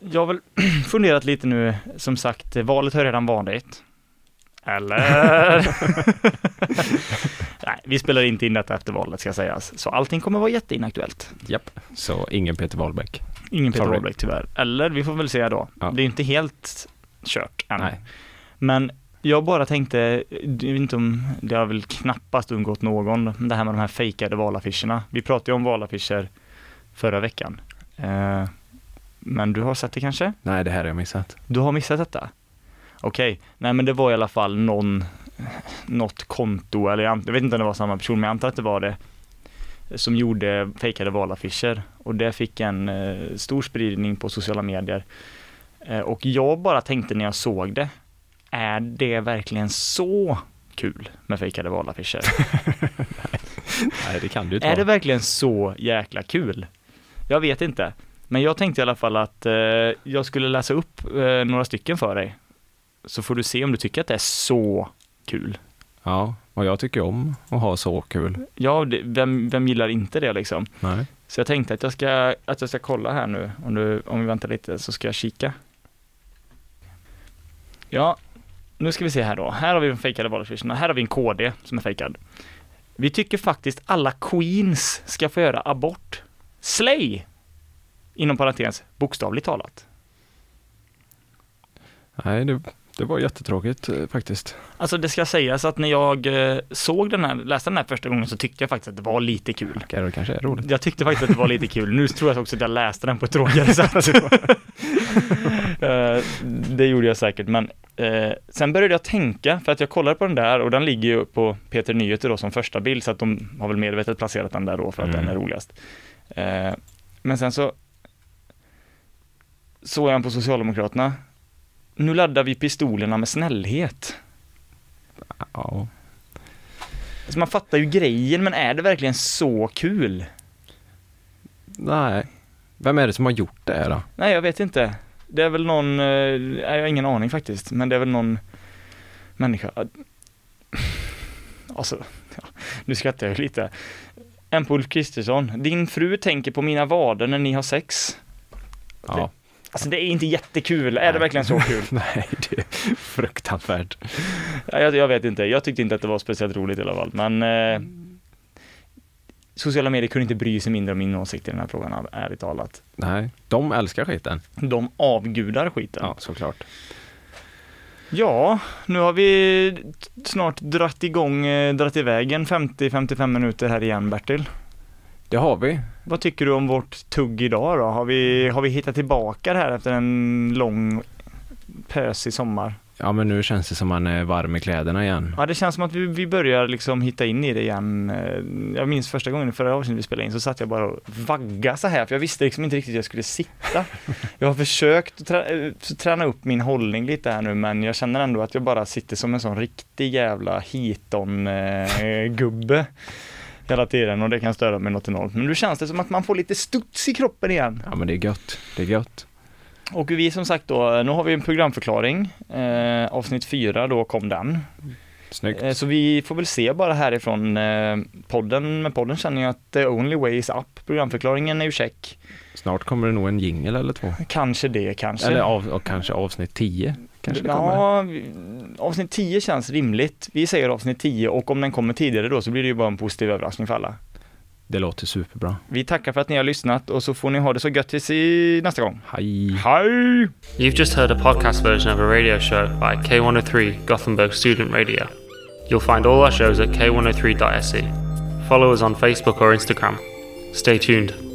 jag 0.00 0.20
har 0.20 0.26
väl 0.26 0.40
funderat 0.86 1.24
lite 1.24 1.46
nu, 1.46 1.74
som 1.96 2.16
sagt, 2.16 2.56
valet 2.56 2.94
har 2.94 3.04
redan 3.04 3.26
varit. 3.26 3.82
Eller? 4.64 5.66
Vi 7.84 7.98
spelar 7.98 8.22
inte 8.22 8.46
in 8.46 8.54
detta 8.54 8.74
efter 8.74 8.92
valet 8.92 9.20
ska 9.20 9.32
sägas. 9.32 9.78
Så 9.78 9.90
allting 9.90 10.20
kommer 10.20 10.38
vara 10.38 10.50
jätteinaktuellt. 10.50 11.34
Japp. 11.46 11.70
Så 11.94 12.26
ingen 12.30 12.56
Peter 12.56 12.78
Wahlbeck. 12.78 13.22
Ingen 13.50 13.72
Peter 13.72 13.84
Sorry. 13.84 13.96
Wahlbeck 13.96 14.16
tyvärr. 14.16 14.46
Eller 14.54 14.90
vi 14.90 15.04
får 15.04 15.14
väl 15.14 15.28
se 15.28 15.48
då. 15.48 15.68
Ja. 15.80 15.90
Det 15.90 16.02
är 16.02 16.06
inte 16.06 16.22
helt 16.22 16.88
kört 17.24 17.64
än. 17.68 17.80
Nej. 17.80 18.00
Men 18.58 18.90
jag 19.22 19.44
bara 19.44 19.66
tänkte, 19.66 20.24
inte 20.62 20.96
om 20.96 21.22
det 21.40 21.56
har 21.56 21.66
väl 21.66 21.82
knappast 21.82 22.52
undgått 22.52 22.82
någon, 22.82 23.24
det 23.48 23.54
här 23.54 23.64
med 23.64 23.74
de 23.74 23.78
här 23.78 23.88
fejkade 23.88 24.36
valaffischerna. 24.36 25.02
Vi 25.10 25.22
pratade 25.22 25.50
ju 25.50 25.54
om 25.54 25.64
valaffischer 25.64 26.28
förra 26.94 27.20
veckan. 27.20 27.60
Eh, 27.96 28.44
men 29.18 29.52
du 29.52 29.62
har 29.62 29.74
sett 29.74 29.92
det 29.92 30.00
kanske? 30.00 30.32
Nej, 30.42 30.64
det 30.64 30.70
här 30.70 30.78
har 30.78 30.86
jag 30.86 30.96
missat. 30.96 31.36
Du 31.46 31.60
har 31.60 31.72
missat 31.72 31.98
detta? 31.98 32.28
Okej, 33.00 33.40
nej 33.58 33.72
men 33.72 33.84
det 33.84 33.92
var 33.92 34.10
i 34.10 34.14
alla 34.14 34.28
fall 34.28 34.56
någon, 34.56 35.04
något 35.86 36.24
konto, 36.24 36.88
eller 36.88 37.02
jag 37.02 37.22
jag 37.26 37.32
vet 37.32 37.42
inte 37.42 37.56
om 37.56 37.60
det 37.60 37.66
var 37.66 37.74
samma 37.74 37.96
person, 37.96 38.20
men 38.20 38.28
jag 38.28 38.30
antar 38.30 38.48
att 38.48 38.56
det 38.56 38.62
var 38.62 38.80
det, 38.80 38.96
som 39.94 40.16
gjorde 40.16 40.70
fejkade 40.78 41.10
valaffischer. 41.10 41.82
Och 41.98 42.14
det 42.14 42.32
fick 42.32 42.60
en 42.60 42.88
eh, 42.88 43.36
stor 43.36 43.62
spridning 43.62 44.16
på 44.16 44.28
sociala 44.28 44.62
medier. 44.62 45.04
Eh, 45.80 46.00
och 46.00 46.26
jag 46.26 46.58
bara 46.58 46.80
tänkte 46.80 47.14
när 47.14 47.24
jag 47.24 47.34
såg 47.34 47.74
det, 47.74 47.88
är 48.50 48.80
det 48.80 49.20
verkligen 49.20 49.68
så 49.68 50.38
kul 50.74 51.08
med 51.26 51.38
fejkade 51.38 51.68
valaffischer? 51.68 52.20
Nej, 54.06 54.18
det 54.20 54.28
kan 54.28 54.48
du 54.48 54.56
inte 54.56 54.66
Är 54.68 54.76
det 54.76 54.84
verkligen 54.84 55.20
så 55.20 55.74
jäkla 55.78 56.22
kul? 56.22 56.66
Jag 57.28 57.40
vet 57.40 57.62
inte. 57.62 57.92
Men 58.28 58.42
jag 58.42 58.56
tänkte 58.56 58.80
i 58.80 58.82
alla 58.82 58.94
fall 58.94 59.16
att 59.16 59.46
eh, 59.46 59.52
jag 60.02 60.26
skulle 60.26 60.48
läsa 60.48 60.74
upp 60.74 61.00
eh, 61.04 61.44
några 61.44 61.64
stycken 61.64 61.98
för 61.98 62.14
dig. 62.14 62.36
Så 63.04 63.22
får 63.22 63.34
du 63.34 63.42
se 63.42 63.64
om 63.64 63.70
du 63.70 63.76
tycker 63.76 64.00
att 64.00 64.06
det 64.06 64.14
är 64.14 64.18
så 64.18 64.88
kul. 65.30 65.58
Ja, 66.02 66.34
och 66.54 66.64
jag 66.64 66.80
tycker 66.80 67.00
om 67.00 67.36
att 67.48 67.60
ha 67.60 67.76
så 67.76 68.00
kul. 68.00 68.46
Ja, 68.54 68.84
det, 68.84 69.00
vem, 69.04 69.48
vem 69.48 69.68
gillar 69.68 69.88
inte 69.88 70.20
det 70.20 70.32
liksom? 70.32 70.66
Nej. 70.80 71.06
Så 71.26 71.40
jag 71.40 71.46
tänkte 71.46 71.74
att 71.74 71.82
jag 71.82 71.92
ska, 71.92 72.34
att 72.44 72.60
jag 72.60 72.68
ska 72.68 72.78
kolla 72.78 73.12
här 73.12 73.26
nu. 73.26 73.50
Om, 73.64 73.74
du, 73.74 74.00
om 74.06 74.20
vi 74.20 74.26
väntar 74.26 74.48
lite 74.48 74.78
så 74.78 74.92
ska 74.92 75.08
jag 75.08 75.14
kika. 75.14 75.52
Ja, 77.88 78.16
nu 78.78 78.92
ska 78.92 79.04
vi 79.04 79.10
se 79.10 79.22
här 79.22 79.36
då. 79.36 79.50
Här 79.50 79.74
har 79.74 79.80
vi 79.80 79.88
de 79.88 79.96
fejkade 79.96 80.28
valaffischerna. 80.28 80.74
Här 80.74 80.88
har 80.88 80.94
vi 80.94 81.00
en 81.00 81.06
KD 81.06 81.52
som 81.64 81.78
är 81.78 81.82
fejkad. 81.82 82.18
Vi 82.96 83.10
tycker 83.10 83.38
faktiskt 83.38 83.82
alla 83.86 84.10
queens 84.10 85.02
ska 85.06 85.28
få 85.28 85.40
göra 85.40 85.62
abort. 85.64 86.22
Slay! 86.60 87.22
Inom 88.14 88.36
parentes, 88.36 88.84
bokstavligt 88.96 89.46
talat. 89.46 89.86
Nej, 92.24 92.44
det, 92.44 92.60
det 93.00 93.06
var 93.06 93.18
jättetråkigt 93.18 93.88
eh, 93.88 94.06
faktiskt. 94.06 94.56
Alltså 94.76 94.98
det 94.98 95.08
ska 95.08 95.26
sägas 95.26 95.64
att 95.64 95.78
när 95.78 95.88
jag 95.88 96.26
eh, 96.26 96.58
såg 96.70 97.10
den 97.10 97.24
här, 97.24 97.34
läste 97.34 97.70
den 97.70 97.76
här 97.76 97.84
första 97.84 98.08
gången 98.08 98.26
så 98.26 98.36
tyckte 98.36 98.62
jag 98.62 98.68
faktiskt 98.70 98.88
att 98.88 98.96
det 98.96 99.02
var 99.02 99.20
lite 99.20 99.52
kul. 99.52 99.80
Okej, 99.84 100.02
det 100.02 100.10
kanske 100.10 100.34
är 100.34 100.40
roligt. 100.40 100.70
Jag 100.70 100.80
tyckte 100.80 101.04
faktiskt 101.04 101.22
att 101.22 101.36
det 101.36 101.40
var 101.40 101.48
lite 101.48 101.66
kul. 101.66 101.92
Nu 101.92 102.08
tror 102.08 102.30
jag 102.30 102.38
också 102.38 102.56
att 102.56 102.60
jag 102.60 102.70
läste 102.70 103.06
den 103.06 103.18
på 103.18 103.24
ett 103.24 103.32
tråkigare 103.32 103.74
sätt. 103.74 103.92
Eh, 105.82 106.22
det 106.70 106.86
gjorde 106.86 107.06
jag 107.06 107.16
säkert, 107.16 107.48
men 107.48 107.70
eh, 107.96 108.30
sen 108.48 108.72
började 108.72 108.94
jag 108.94 109.02
tänka, 109.02 109.60
för 109.60 109.72
att 109.72 109.80
jag 109.80 109.88
kollade 109.88 110.16
på 110.16 110.26
den 110.26 110.34
där 110.34 110.60
och 110.60 110.70
den 110.70 110.84
ligger 110.84 111.08
ju 111.08 111.24
på 111.24 111.56
Peter 111.70 111.94
Nyheter 111.94 112.28
då 112.28 112.36
som 112.36 112.50
första 112.50 112.80
bild, 112.80 113.02
så 113.02 113.10
att 113.10 113.18
de 113.18 113.48
har 113.60 113.68
väl 113.68 113.76
medvetet 113.76 114.18
placerat 114.18 114.52
den 114.52 114.64
där 114.64 114.76
då 114.76 114.92
för 114.92 115.02
att 115.02 115.08
Mm. 115.08 115.20
den 115.20 115.28
är 115.28 115.34
roligast. 115.40 115.72
Eh, 116.28 116.72
men 117.22 117.38
sen 117.38 117.52
så 117.52 117.72
såg 119.82 120.08
jag 120.08 120.14
den 120.14 120.22
på 120.22 120.30
Socialdemokraterna. 120.30 121.12
Nu 122.00 122.14
laddar 122.14 122.44
vi 122.44 122.54
pistolerna 122.54 123.18
med 123.18 123.28
snällhet. 123.28 124.16
Ja. 125.52 125.86
Så 127.28 127.38
man 127.38 127.48
fattar 127.48 127.78
ju 127.78 127.84
grejen, 127.84 128.44
men 128.44 128.54
är 128.54 128.74
det 128.74 128.82
verkligen 128.82 129.14
så 129.14 129.70
kul? 129.74 130.24
Nej. 131.64 132.26
Vem 132.76 132.98
är 132.98 133.06
det 133.06 133.12
som 133.12 133.24
har 133.24 133.32
gjort 133.32 133.60
det 133.64 133.88
då? 133.88 134.02
Nej, 134.16 134.32
jag 134.32 134.42
vet 134.42 134.60
inte. 134.60 134.94
Det 135.26 135.42
är 135.42 135.48
väl 135.48 135.66
någon, 135.66 136.00
eh, 136.00 136.06
jag 136.06 136.80
har 136.80 136.86
ingen 136.86 137.06
aning 137.06 137.30
faktiskt, 137.30 137.70
men 137.70 137.88
det 137.88 137.96
är 137.96 138.00
väl 138.00 138.08
någon 138.08 138.38
människa. 139.36 139.70
Alltså, 141.74 142.04
ja, 142.36 142.42
nu 142.84 142.94
skrattar 142.94 143.26
jag 143.26 143.38
lite. 143.38 143.70
En 144.50 144.64
på 144.64 144.74
Ulf 144.74 144.88
Kristersson. 144.88 145.62
Din 145.62 145.86
fru 145.86 146.16
tänker 146.16 146.50
på 146.50 146.62
mina 146.62 146.84
vader 146.84 147.26
när 147.26 147.38
ni 147.38 147.52
har 147.52 147.62
sex. 147.62 148.18
Ja. 149.06 149.30
Alltså 149.72 149.88
det 149.88 149.96
är 150.00 150.06
inte 150.06 150.26
jättekul. 150.26 150.98
Är 150.98 151.12
det 151.12 151.18
verkligen 151.18 151.44
så 151.44 151.60
kul? 151.68 151.82
Nej, 151.90 152.28
det 152.50 152.58
är 152.58 152.94
fruktansvärt. 152.94 153.98
Ja, 154.72 154.80
jag, 154.80 154.94
jag 154.96 155.08
vet 155.08 155.24
inte. 155.24 155.44
Jag 155.44 155.64
tyckte 155.64 155.82
inte 155.82 155.94
att 155.94 156.02
det 156.02 156.08
var 156.08 156.18
speciellt 156.18 156.56
roligt 156.56 156.78
i 156.78 156.82
alla 156.82 156.94
fall. 156.94 157.10
Men 157.12 157.42
eh, 157.42 157.80
sociala 159.54 159.90
medier 159.90 160.08
kunde 160.08 160.22
inte 160.22 160.34
bry 160.34 160.60
sig 160.60 160.72
mindre 160.72 160.92
om 160.92 160.98
min 160.98 161.14
åsikt 161.14 161.48
i 161.48 161.50
den 161.50 161.60
här 161.60 161.66
frågan, 161.66 162.06
ärligt 162.12 162.40
talat. 162.40 162.82
Nej, 162.96 163.30
de 163.48 163.72
älskar 163.72 164.04
skiten. 164.04 164.40
De 164.54 164.90
avgudar 164.96 165.70
skiten. 165.70 166.02
Ja, 166.06 166.14
såklart. 166.18 166.64
Ja, 168.10 168.58
nu 168.86 168.98
har 168.98 169.12
vi 169.12 169.82
snart 170.24 170.60
dratt 170.60 171.04
igång, 171.04 171.46
eh, 171.46 171.74
dratt 171.74 171.96
iväg 171.96 172.32
en 172.32 172.46
50-55 172.46 173.26
minuter 173.26 173.68
här 173.68 173.82
igen 173.82 174.10
Bertil. 174.10 174.48
Det 175.30 175.36
har 175.36 175.56
vi. 175.56 175.80
Vad 176.04 176.20
tycker 176.20 176.46
du 176.46 176.52
om 176.52 176.66
vårt 176.66 177.10
tugg 177.10 177.42
idag 177.42 177.78
då? 177.78 177.84
Har 177.84 178.04
vi, 178.04 178.48
har 178.48 178.62
vi 178.62 178.68
hittat 178.68 178.94
tillbaka 178.94 179.52
det 179.52 179.58
här 179.58 179.72
efter 179.72 179.92
en 179.92 180.52
lång 180.56 181.02
pösig 181.88 182.32
sommar? 182.32 182.74
Ja, 183.02 183.12
men 183.12 183.28
nu 183.28 183.42
känns 183.42 183.68
det 183.68 183.74
som 183.74 183.88
man 183.88 184.06
är 184.06 184.24
varm 184.24 184.56
i 184.56 184.60
kläderna 184.60 185.04
igen. 185.04 185.34
Ja, 185.38 185.46
det 185.46 185.54
känns 185.54 185.74
som 185.74 185.84
att 185.84 185.92
vi, 185.92 186.06
vi 186.06 186.26
börjar 186.26 186.68
liksom 186.68 187.02
hitta 187.02 187.26
in 187.26 187.44
i 187.44 187.52
det 187.54 187.60
igen. 187.60 188.10
Eh, 188.10 188.42
Jag 188.76 188.88
minns 188.88 189.08
första 189.10 189.30
gången 189.30 189.52
förra 189.52 189.74
avsnittet 189.74 189.98
vi 189.98 190.02
spelade 190.02 190.26
in 190.26 190.32
så 190.32 190.40
satt 190.40 190.60
jag 190.60 190.68
bara 190.68 190.86
och 190.86 190.98
vagga 191.26 191.76
så 191.76 191.88
här 191.88 192.06
för 192.06 192.14
jag 192.14 192.20
visste 192.20 192.44
liksom 192.44 192.64
inte 192.64 192.76
riktigt 192.76 192.92
hur 192.92 192.98
jag 192.98 193.04
skulle 193.04 193.22
sitta. 193.22 193.84
Jag 194.38 194.46
har 194.48 194.54
försökt 194.54 195.26
trä, 195.26 195.66
eh, 195.66 195.72
träna 195.98 196.24
upp 196.24 196.44
min 196.44 196.60
hållning 196.60 197.06
lite 197.06 197.30
här 197.30 197.42
nu 197.42 197.54
men 197.54 197.82
jag 197.82 197.94
känner 197.94 198.20
ändå 198.20 198.42
att 198.42 198.54
jag 198.54 198.62
bara 198.62 198.86
sitter 198.86 199.16
som 199.16 199.34
en 199.34 199.40
sån 199.40 199.56
riktig 199.56 200.14
jävla 200.14 200.60
hiton-gubbe 200.60 202.84
hela 203.70 203.86
tiden 203.86 204.22
och 204.22 204.30
det 204.30 204.40
kan 204.40 204.54
störa 204.54 204.78
mig 204.78 204.92
något 204.92 205.08
enormt. 205.08 205.34
Men 205.34 205.46
nu 205.46 205.54
känns 205.54 205.78
det 205.78 205.86
som 205.86 206.00
att 206.00 206.10
man 206.10 206.22
får 206.22 206.34
lite 206.34 206.54
studs 206.54 207.08
i 207.08 207.14
kroppen 207.14 207.50
igen. 207.50 207.82
Ja, 207.90 207.94
men 207.96 208.06
det 208.08 208.14
är 208.14 208.24
gött. 208.24 208.58
Det 208.76 208.82
är 208.82 208.86
gött. 208.86 209.26
Och 209.92 210.10
vi 210.10 210.30
som 210.30 210.44
sagt 210.44 210.64
då, 210.68 211.02
nu 211.04 211.10
har 211.10 211.24
vi 211.24 211.32
en 211.32 211.40
programförklaring. 211.40 212.28
Eh, 212.54 213.06
avsnitt 213.12 213.44
fyra 213.44 213.86
då 213.86 214.04
kom 214.04 214.28
den. 214.28 214.58
Snyggt. 215.30 215.62
Eh, 215.62 215.70
Så 215.72 215.86
vi 215.86 216.22
får 216.22 216.34
väl 216.34 216.46
se 216.46 216.72
bara 216.72 216.92
härifrån 216.94 217.56
eh, 217.56 217.96
podden. 218.28 218.82
Med 218.82 218.94
podden 218.94 219.16
känner 219.16 219.42
jag 219.42 219.50
att 219.50 219.70
the 219.70 219.86
only 219.86 220.16
way 220.16 220.34
is 220.36 220.48
up. 220.50 220.86
Programförklaringen 220.86 221.60
är 221.60 221.64
ju 221.64 221.72
check. 221.72 222.18
Snart 222.54 222.84
kommer 222.84 223.06
det 223.06 223.12
nog 223.12 223.28
en 223.28 223.38
jingel 223.38 223.76
eller 223.76 223.92
två. 223.92 224.14
Kanske 224.28 224.68
det 224.68 224.94
kanske. 224.94 225.26
Eller 225.26 225.40
av, 225.40 225.80
kanske 225.84 226.12
avsnitt 226.12 226.54
10. 226.54 226.94
Kanske 227.20 227.42
det 227.42 227.48
kommer. 227.48 227.72
ja, 227.72 228.84
avsnitt 228.84 229.10
10 229.10 229.40
känns 229.40 229.70
rimligt. 229.70 230.28
Vi 230.32 230.46
säger 230.46 230.68
avsnitt 230.68 230.98
10 230.98 231.28
och 231.28 231.50
om 231.50 231.60
den 231.60 231.72
kommer 231.72 231.94
tidigare 231.94 232.28
då 232.28 232.42
så 232.42 232.50
blir 232.50 232.62
det 232.62 232.68
ju 232.68 232.74
bara 232.74 232.88
en 232.88 232.96
positiv 232.96 233.30
överraskning 233.30 233.66
för 233.66 233.74
alla. 233.74 233.94
Det 234.66 234.78
låter 234.78 235.06
superbra. 235.06 235.56
Vi 235.68 235.84
tackar 235.84 236.12
för 236.12 236.20
att 236.20 236.28
ni 236.28 236.36
har 236.36 236.44
lyssnat 236.44 236.90
och 236.90 237.02
så 237.02 237.14
får 237.14 237.30
ni 237.30 237.38
ha 237.38 237.52
det 237.52 237.60
så 237.60 237.68
gött 237.68 237.88
tills 237.88 238.10
i 238.10 238.60
nästa 238.64 238.82
gång. 238.82 239.00
Hej! 239.06 239.52
Hej! 239.64 240.28
You've 240.58 240.78
just 240.78 240.94
heard 240.94 241.10
a 241.10 241.18
podcast 241.22 241.64
version 241.64 241.92
of 241.92 241.98
a 242.00 242.02
radio 242.02 242.38
show 242.38 242.68
by 242.68 243.08
K103 243.08 243.86
Gothenburg 243.86 244.34
Student 244.34 244.72
Radio. 244.72 245.06
You'll 245.70 245.94
find 245.94 246.06
all 246.06 246.20
our 246.24 246.30
shows 246.30 246.60
at 246.60 246.68
k103.se. 246.68 247.84
Follow 248.48 248.72
us 248.72 248.82
on 248.82 248.94
Facebook 248.94 249.40
or 249.40 249.54
Instagram. 249.54 249.96
Stay 250.52 250.78
tuned. 250.78 251.29